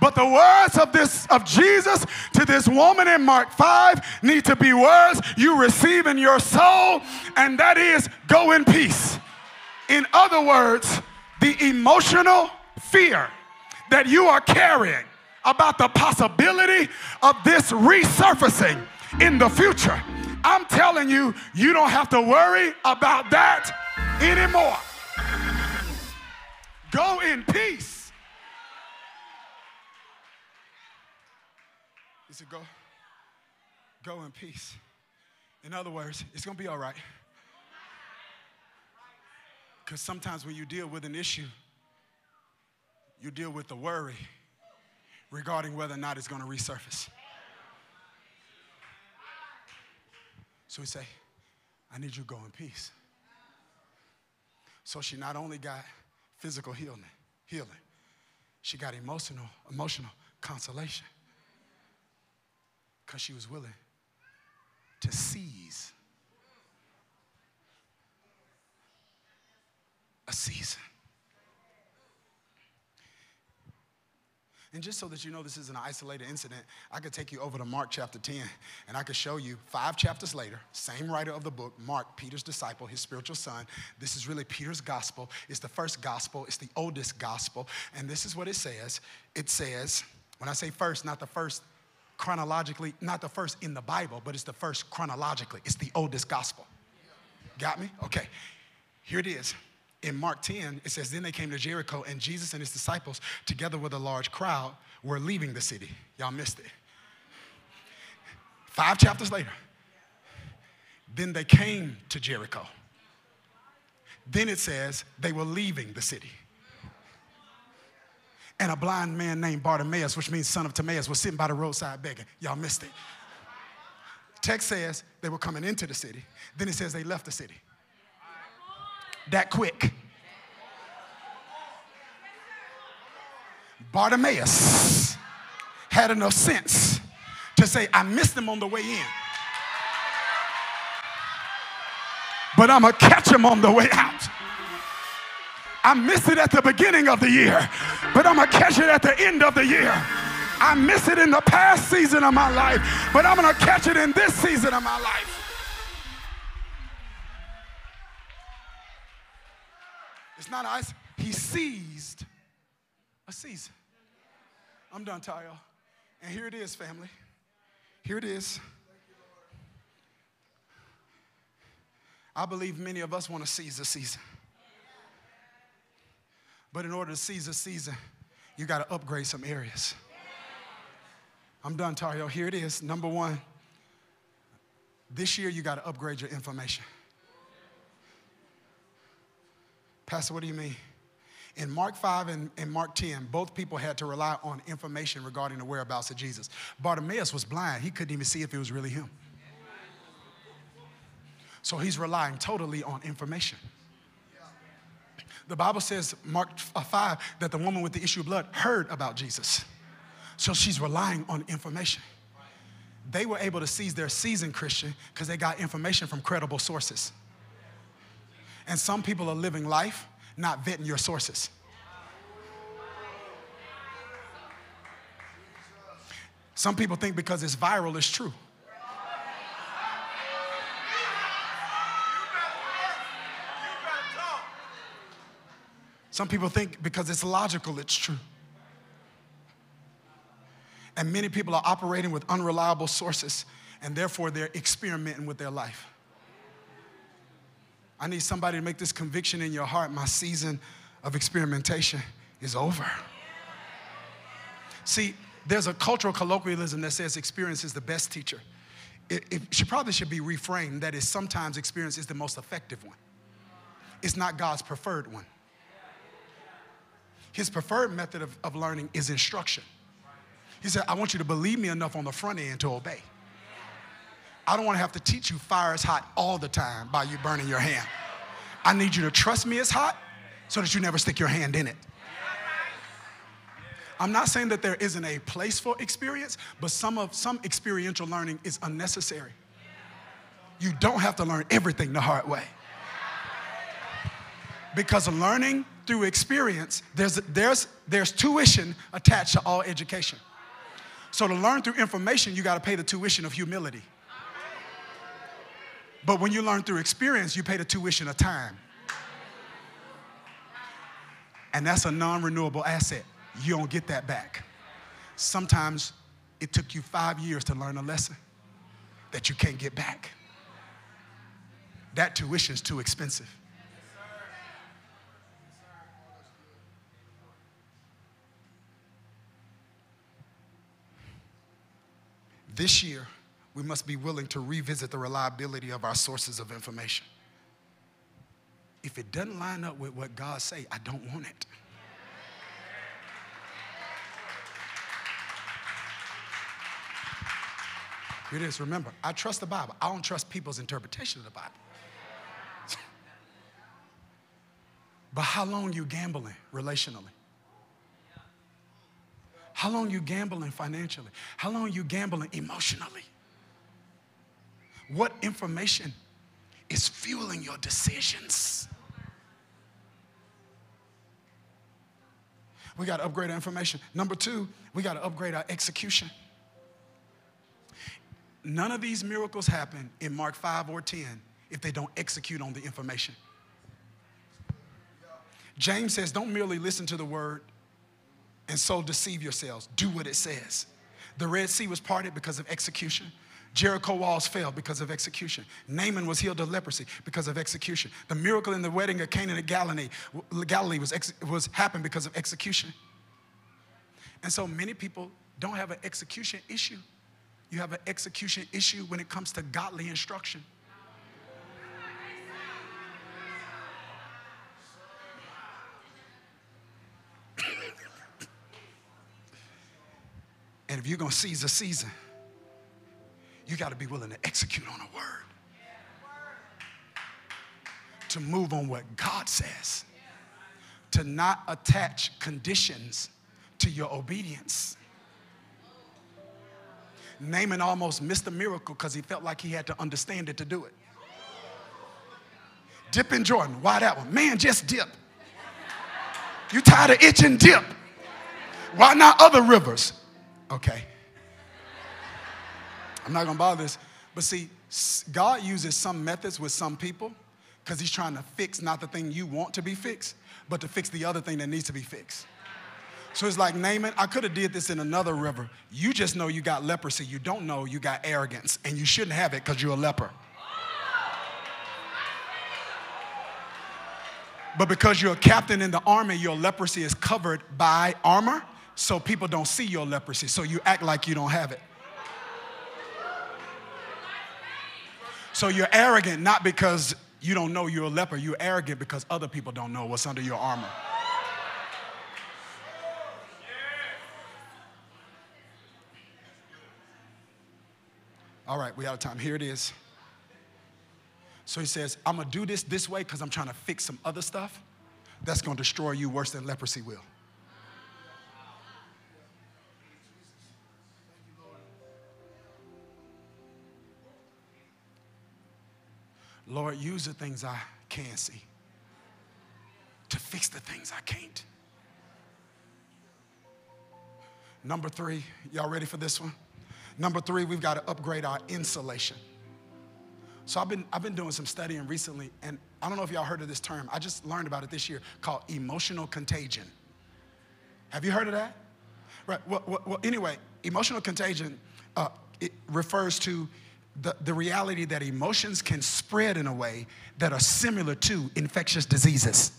[0.00, 4.56] But the words of this of Jesus to this woman in Mark 5 need to
[4.56, 7.02] be words you receive in your soul,
[7.36, 9.18] and that is go in peace.
[9.90, 11.02] In other words,
[11.40, 13.28] the emotional fear
[13.90, 15.04] that you are carrying
[15.44, 16.88] about the possibility
[17.22, 18.82] of this resurfacing
[19.20, 20.02] in the future.
[20.44, 23.70] I'm telling you, you don't have to worry about that
[24.20, 24.76] anymore.
[26.90, 28.12] Go in peace.
[32.28, 32.60] He said, Go,
[34.04, 34.74] go in peace.
[35.64, 36.96] In other words, it's gonna be all right.
[39.84, 41.46] Because sometimes when you deal with an issue,
[43.20, 44.14] you deal with the worry
[45.30, 47.08] regarding whether or not it's going to resurface.
[50.70, 51.00] So we say,
[51.92, 52.92] I need you to go in peace.
[54.84, 55.84] So she not only got
[56.38, 57.02] physical healing,
[57.44, 57.66] healing,
[58.62, 61.06] she got emotional, emotional consolation.
[63.04, 63.74] Because she was willing
[65.00, 65.90] to seize
[70.28, 70.82] a season.
[74.72, 76.60] And just so that you know this isn't an isolated incident,
[76.92, 78.36] I could take you over to Mark chapter 10
[78.86, 82.44] and I could show you five chapters later, same writer of the book, Mark, Peter's
[82.44, 83.66] disciple, his spiritual son.
[83.98, 85.28] This is really Peter's gospel.
[85.48, 87.66] It's the first gospel, it's the oldest gospel.
[87.96, 89.00] And this is what it says
[89.34, 90.04] it says,
[90.38, 91.62] when I say first, not the first
[92.16, 95.60] chronologically, not the first in the Bible, but it's the first chronologically.
[95.64, 96.66] It's the oldest gospel.
[97.58, 97.90] Got me?
[98.04, 98.28] Okay.
[99.02, 99.54] Here it is
[100.02, 103.20] in Mark 10, it says, Then they came to Jericho, and Jesus and his disciples,
[103.46, 104.72] together with a large crowd,
[105.02, 105.90] were leaving the city.
[106.18, 106.66] Y'all missed it.
[108.66, 109.52] Five chapters later,
[111.14, 112.66] then they came to Jericho.
[114.30, 116.30] Then it says they were leaving the city.
[118.58, 121.54] And a blind man named Bartimaeus, which means son of Timaeus, was sitting by the
[121.54, 122.26] roadside begging.
[122.40, 122.90] Y'all missed it.
[124.40, 126.22] Text says they were coming into the city.
[126.56, 127.56] Then it says they left the city
[129.28, 129.92] that quick.
[133.92, 135.16] Bartimaeus
[135.90, 137.00] had enough sense
[137.56, 139.06] to say, I missed him on the way in.
[142.56, 144.28] But I'm going to catch him on the way out.
[145.82, 147.68] I missed it at the beginning of the year,
[148.12, 149.90] but I'm going to catch it at the end of the year.
[150.60, 152.80] I missed it in the past season of my life,
[153.14, 155.39] but I'm going to catch it in this season of my life.
[160.40, 160.94] It's not ice.
[161.18, 162.24] He seized
[163.28, 163.74] a season.
[164.90, 165.52] I'm done, Tayo.
[166.22, 167.08] And here it is, family.
[168.04, 168.58] Here it is.
[172.34, 174.22] I believe many of us want to seize a season.
[176.72, 177.94] But in order to seize a season,
[178.56, 179.94] you got to upgrade some areas.
[181.62, 182.28] I'm done, Tario.
[182.28, 182.82] Here it is.
[182.82, 183.38] Number one,
[185.10, 186.82] this year you got to upgrade your information.
[190.10, 190.74] Pastor, what do you mean?
[191.54, 195.58] In Mark 5 and, and, Mark 10, both people had to rely on information regarding
[195.58, 196.50] the whereabouts of Jesus.
[196.80, 199.08] Bartimaeus was blind, he couldn't even see if it was really him.
[201.62, 203.56] So he's relying totally on information.
[205.46, 208.90] The Bible says, Mark uh, 5, that the woman with the issue of blood heard
[208.90, 209.64] about Jesus.
[210.36, 212.02] So she's relying on information.
[213.12, 217.12] They were able to seize their season, Christian, because they got information from credible sources.
[218.70, 220.06] And some people are living life
[220.36, 221.50] not vetting your sources.
[226.54, 228.32] Some people think because it's viral, it's true.
[236.12, 238.18] Some people think because it's logical, it's true.
[240.96, 243.46] And many people are operating with unreliable sources,
[243.82, 245.86] and therefore they're experimenting with their life.
[248.00, 249.92] I need somebody to make this conviction in your heart.
[249.92, 250.58] My season
[251.04, 252.00] of experimentation
[252.40, 252.90] is over.
[254.84, 255.14] See,
[255.46, 258.40] there's a cultural colloquialism that says experience is the best teacher.
[259.10, 262.82] It, it should, probably should be reframed that is sometimes experience is the most effective
[262.84, 262.96] one.
[264.02, 265.26] It's not God's preferred one.
[267.32, 269.62] His preferred method of, of learning is instruction.
[270.62, 273.00] He said, I want you to believe me enough on the front end to obey.
[274.50, 277.04] I don't want to have to teach you fire is hot all the time by
[277.04, 277.86] you burning your hand.
[278.64, 279.96] I need you to trust me it's hot
[280.48, 281.76] so that you never stick your hand in it.
[284.00, 288.08] I'm not saying that there isn't a place for experience, but some of some experiential
[288.08, 289.30] learning is unnecessary.
[290.58, 292.42] You don't have to learn everything the hard way.
[294.74, 300.18] Because learning through experience, there's, there's, there's tuition attached to all education.
[301.12, 303.82] So to learn through information, you got to pay the tuition of humility.
[306.04, 308.56] But when you learn through experience, you pay the tuition of time.
[311.52, 313.04] And that's a non renewable asset.
[313.42, 314.44] You don't get that back.
[315.16, 315.92] Sometimes
[316.40, 318.16] it took you five years to learn a lesson
[319.12, 320.10] that you can't get back.
[321.94, 323.28] That tuition is too expensive.
[332.54, 333.06] This year,
[333.54, 337.04] we must be willing to revisit the reliability of our sources of information.
[338.82, 341.46] If it doesn't line up with what God say, I don't want it.
[348.30, 348.60] Here it is.
[348.60, 349.74] Remember, I trust the Bible.
[349.82, 351.50] I don't trust people's interpretation of the Bible.
[355.12, 357.10] but how long you gambling relationally?
[359.52, 361.10] How long you gambling financially?
[361.36, 363.02] How long you gambling emotionally?
[364.92, 365.92] What information
[366.68, 368.68] is fueling your decisions?
[372.76, 373.80] We got to upgrade our information.
[373.94, 376.10] Number two, we got to upgrade our execution.
[378.42, 381.04] None of these miracles happen in Mark 5 or 10
[381.50, 383.14] if they don't execute on the information.
[385.58, 387.42] James says, don't merely listen to the word
[388.48, 389.68] and so deceive yourselves.
[389.76, 390.66] Do what it says.
[391.18, 393.06] The Red Sea was parted because of execution.
[393.52, 395.44] Jericho walls fell because of execution.
[395.66, 397.90] Naaman was healed of leprosy because of execution.
[398.08, 399.88] The miracle in the wedding of Canaan at Galilee,
[400.46, 402.72] Galilee was, ex- was happened because of execution.
[404.22, 406.78] And so many people don't have an execution issue.
[407.50, 410.44] You have an execution issue when it comes to godly instruction.
[420.68, 421.90] and if you're going to seize a season,
[423.50, 425.24] you got to be willing to execute on a word.
[428.10, 429.84] To move on what God says.
[430.92, 433.10] To not attach conditions
[433.58, 434.76] to your obedience.
[437.18, 440.44] Naaman almost missed a miracle because he felt like he had to understand it to
[440.44, 440.72] do it.
[442.92, 443.60] Dip in Jordan.
[443.62, 444.12] Why that one?
[444.12, 444.88] Man, just dip.
[446.52, 447.36] You tired of itching?
[447.36, 447.62] Dip.
[448.74, 449.92] Why not other rivers?
[450.50, 450.84] Okay.
[453.10, 453.76] I'm not to bother this.
[454.14, 454.48] But see,
[455.10, 457.12] God uses some methods with some people
[457.64, 460.14] because he's trying to fix not the thing you want to be fixed,
[460.48, 462.26] but to fix the other thing that needs to be fixed.
[463.12, 465.50] So it's like Naaman, I could have did this in another river.
[465.72, 467.04] You just know you got leprosy.
[467.04, 470.10] You don't know you got arrogance, and you shouldn't have it because you're a leper.
[474.56, 478.42] But because you're a captain in the army, your leprosy is covered by armor,
[478.76, 480.28] so people don't see your leprosy.
[480.28, 481.60] So you act like you don't have it.
[485.32, 489.28] So you're arrogant not because you don't know you're a leper, you're arrogant because other
[489.28, 490.68] people don't know what's under your armor.
[498.48, 499.18] All right, we out of time.
[499.18, 499.72] Here it is.
[501.44, 503.98] So he says, I'm gonna do this this way because I'm trying to fix some
[504.04, 504.60] other stuff
[505.22, 507.02] that's gonna destroy you worse than leprosy will.
[516.50, 518.42] Lord, use the things I can see
[520.08, 521.44] to fix the things I can't.
[524.64, 526.32] Number three, y'all ready for this one?
[526.98, 529.16] Number three, we've got to upgrade our insulation.
[530.44, 533.24] So I've been, I've been doing some studying recently, and I don't know if y'all
[533.24, 533.88] heard of this term.
[533.92, 536.64] I just learned about it this year called emotional contagion.
[537.90, 538.56] Have you heard of that?
[539.28, 539.38] Right.
[539.48, 541.58] Well, well, well anyway, emotional contagion
[541.96, 542.08] uh,
[542.40, 543.48] it refers to
[544.00, 546.86] the, the reality that emotions can spread in a way
[547.18, 549.52] that are similar to infectious diseases.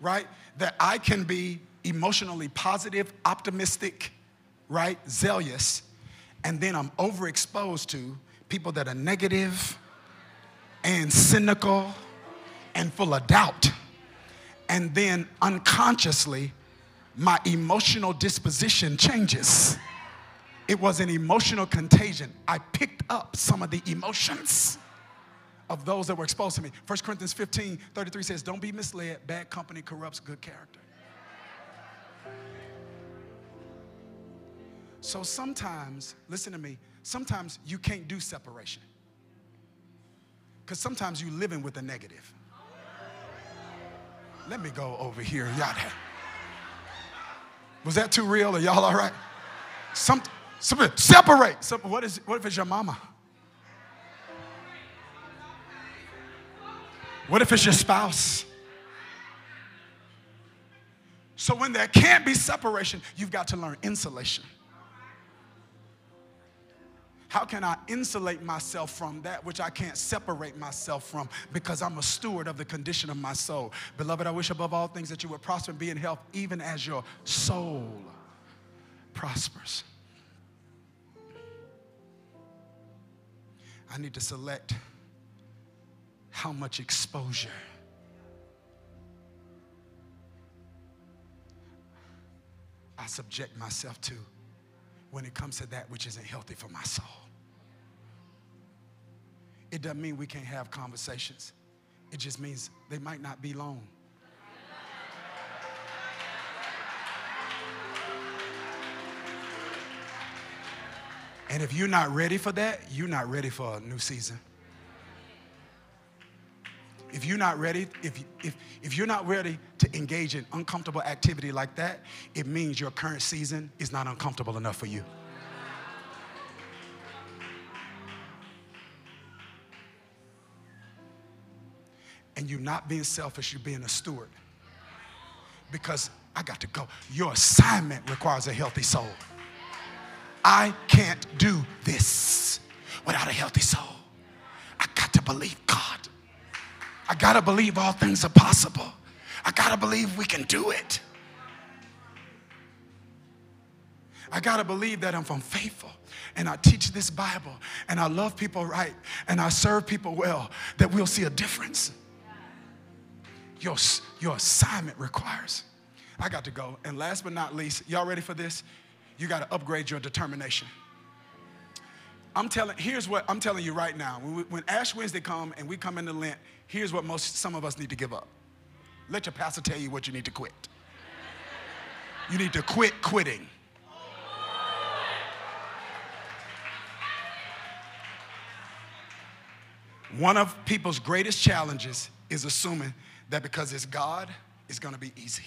[0.00, 0.26] Right?
[0.58, 4.12] That I can be emotionally positive, optimistic,
[4.68, 4.98] right?
[5.08, 5.82] Zealous.
[6.44, 8.16] And then I'm overexposed to
[8.48, 9.78] people that are negative
[10.84, 11.94] and cynical
[12.74, 13.70] and full of doubt.
[14.68, 16.52] And then unconsciously,
[17.16, 19.76] my emotional disposition changes.
[20.70, 22.32] It was an emotional contagion.
[22.46, 24.78] I picked up some of the emotions
[25.68, 26.70] of those that were exposed to me.
[26.86, 29.18] 1 Corinthians 15 33 says, Don't be misled.
[29.26, 30.78] Bad company corrupts good character.
[35.00, 38.82] So sometimes, listen to me, sometimes you can't do separation.
[40.64, 42.32] Because sometimes you're living with a negative.
[44.48, 45.52] Let me go over here.
[45.58, 45.74] Y'all,
[47.84, 48.54] was that too real?
[48.54, 49.12] Are y'all all right?
[49.94, 50.22] Some
[50.60, 51.64] separate.
[51.82, 52.96] What, is, what if it's your mama?
[57.28, 58.44] What if it's your spouse?
[61.36, 64.44] So when there can't be separation, you've got to learn insulation.
[67.28, 71.96] How can I insulate myself from that which I can't separate myself from because I'm
[71.96, 73.72] a steward of the condition of my soul?
[73.96, 76.60] Beloved, I wish above all things that you would prosper and be in health, even
[76.60, 77.88] as your soul
[79.14, 79.84] prospers.
[83.92, 84.74] I need to select
[86.30, 87.48] how much exposure
[92.96, 94.14] I subject myself to
[95.10, 97.04] when it comes to that which isn't healthy for my soul.
[99.72, 101.52] It doesn't mean we can't have conversations,
[102.12, 103.86] it just means they might not be long.
[111.50, 114.38] And if you're not ready for that, you're not ready for a new season.
[117.12, 121.50] If you're not ready, if, if, if you're not ready to engage in uncomfortable activity
[121.50, 122.04] like that,
[122.36, 125.02] it means your current season is not uncomfortable enough for you.
[132.36, 134.30] And you're not being selfish, you're being a steward.
[135.72, 136.86] Because I got to go.
[137.12, 139.08] Your assignment requires a healthy soul.
[140.44, 142.60] I can't do this
[143.06, 143.82] without a healthy soul.
[144.78, 146.08] I got to believe God.
[147.08, 148.92] I got to believe all things are possible.
[149.44, 151.00] I got to believe we can do it.
[154.32, 155.90] I got to believe that I'm from faithful
[156.36, 157.52] and I teach this Bible
[157.88, 158.94] and I love people right
[159.28, 161.92] and I serve people well that we'll see a difference.
[163.60, 163.76] Your,
[164.20, 165.64] your assignment requires.
[166.18, 166.78] I got to go.
[166.84, 168.62] And last but not least, y'all ready for this?
[169.20, 170.66] You got to upgrade your determination.
[172.34, 174.18] I'm telling, here's what I'm telling you right now.
[174.22, 177.54] When, we, when Ash Wednesday come and we come into Lent, here's what most some
[177.54, 178.28] of us need to give up.
[179.10, 180.54] Let your pastor tell you what you need to quit.
[182.30, 183.46] You need to quit quitting.
[190.16, 192.94] One of people's greatest challenges is assuming
[193.28, 194.30] that because it's God,
[194.70, 195.44] it's going to be easy.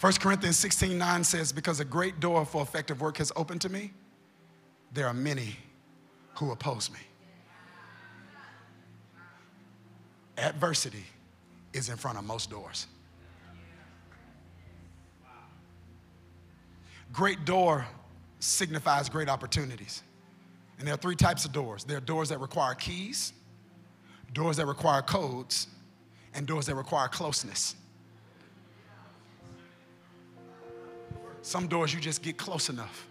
[0.00, 3.68] 1 Corinthians 16 9 says, Because a great door for effective work has opened to
[3.68, 3.92] me,
[4.92, 5.56] there are many
[6.34, 6.98] who oppose me.
[10.38, 11.04] Adversity
[11.72, 12.86] is in front of most doors.
[17.12, 17.86] Great door
[18.38, 20.02] signifies great opportunities.
[20.78, 23.32] And there are three types of doors there are doors that require keys,
[24.34, 25.68] doors that require codes,
[26.34, 27.76] and doors that require closeness.
[31.46, 33.06] Some doors you just get close enough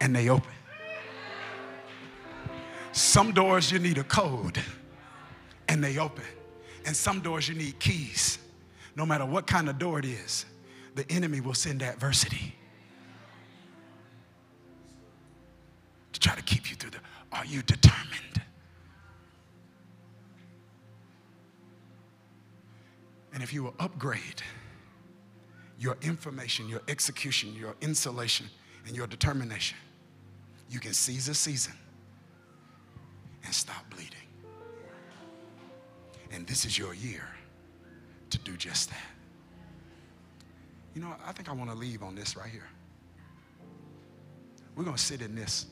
[0.00, 0.50] and they open.
[2.92, 4.58] Some doors you need a code
[5.68, 6.24] and they open.
[6.86, 8.38] And some doors you need keys.
[8.96, 10.46] No matter what kind of door it is,
[10.94, 12.54] the enemy will send adversity
[16.14, 16.98] to try to keep you through the.
[17.30, 18.40] Are you determined?
[23.34, 24.42] And if you will upgrade,
[25.82, 28.46] your information, your execution, your insulation,
[28.86, 29.76] and your determination,
[30.70, 31.72] you can seize a season
[33.44, 34.14] and stop bleeding.
[36.30, 37.24] And this is your year
[38.30, 39.06] to do just that.
[40.94, 42.68] You know, I think I want to leave on this right here.
[44.76, 45.66] We're going to sit in this.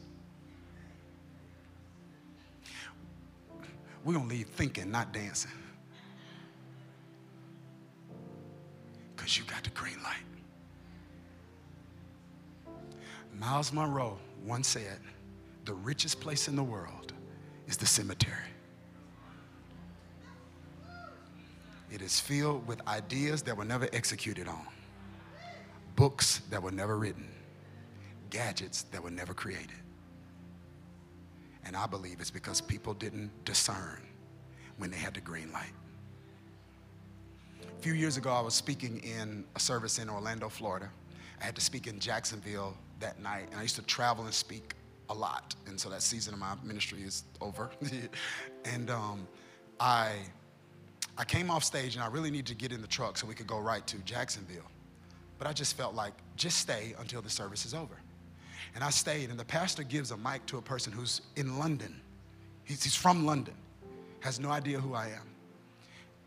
[4.04, 5.52] We're going to leave thinking, not dancing.
[9.20, 10.26] because you got the green light.
[13.38, 14.98] Myles Munroe once said,
[15.64, 17.14] The richest place in the world
[17.66, 18.50] is the cemetery.
[21.90, 24.66] It is filled with ideas that were never executed on,
[25.96, 27.28] books that were never written,
[28.28, 29.80] gadgets that were never created.
[31.64, 34.02] And I believe it's because people didn't discern
[34.76, 35.72] when they had the green light.
[37.78, 40.90] A few years ago, I was speaking in a service in Orlando, Florida.
[41.40, 44.74] I had to speak in Jacksonville that night, and I used to travel and speak
[45.08, 45.54] a lot.
[45.66, 47.70] And so that season of my ministry is over.
[48.64, 49.26] and um,
[49.78, 50.12] I,
[51.16, 53.34] I came off stage, and I really needed to get in the truck so we
[53.34, 54.70] could go right to Jacksonville.
[55.38, 57.96] But I just felt like, just stay until the service is over.
[58.74, 61.98] And I stayed, and the pastor gives a mic to a person who's in London.
[62.64, 63.54] He's, he's from London,
[64.20, 65.29] has no idea who I am.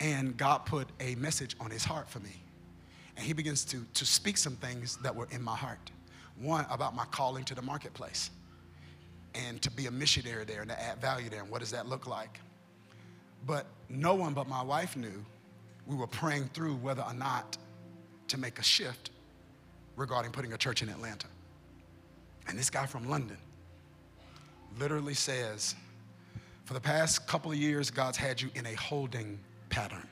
[0.04, 2.36] And God put a message on his heart for me.
[3.16, 5.92] And he begins to, to speak some things that were in my heart.
[6.40, 8.30] One, about my calling to the marketplace.
[9.36, 11.42] and to be a missionary there and to add value there.
[11.42, 12.40] And what does that look like?
[13.46, 15.26] But no one but my wife knew
[15.86, 17.58] we were praying through whether or not
[18.30, 19.12] to make a shift
[19.96, 21.28] regarding putting a church in Atlanta.
[22.48, 23.38] And this guy from London
[24.80, 25.76] literally says,
[26.66, 29.40] for the past couple of years, God's had you in a holding
[29.74, 30.08] pattern.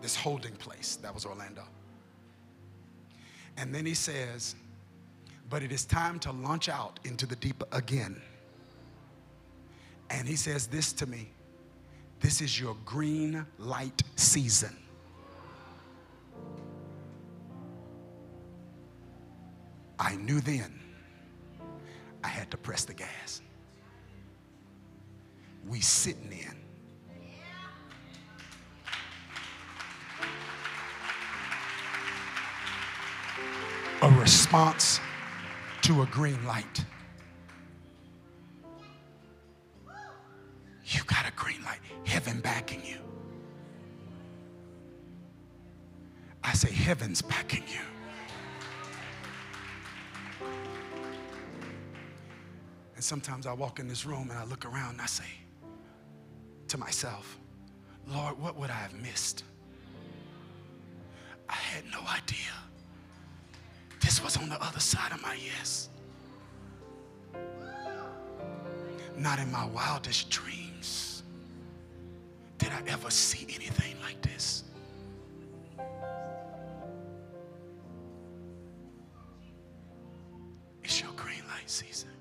[0.00, 1.64] This holding place, that was Orlando.
[3.58, 4.54] And then he says,
[5.50, 8.22] but it is time to launch out into the deep again.
[10.08, 11.28] And he says this to me
[12.20, 14.76] this is your green light season.
[19.98, 20.80] I knew then
[22.24, 23.42] I had to press the gas.
[25.68, 26.67] We sitting in.
[34.00, 35.00] A response
[35.82, 36.84] to a green light.
[40.86, 42.98] You got a green light, heaven backing you.
[46.44, 47.80] I say, heaven's backing you.
[52.94, 55.24] And sometimes I walk in this room and I look around and I say
[56.68, 57.38] to myself,
[58.06, 59.44] Lord, what would I have missed?
[61.48, 62.38] I had no idea.
[64.00, 65.88] This was on the other side of my yes.
[69.16, 71.22] Not in my wildest dreams
[72.58, 74.64] did I ever see anything like this.
[80.82, 82.17] It's your green light season.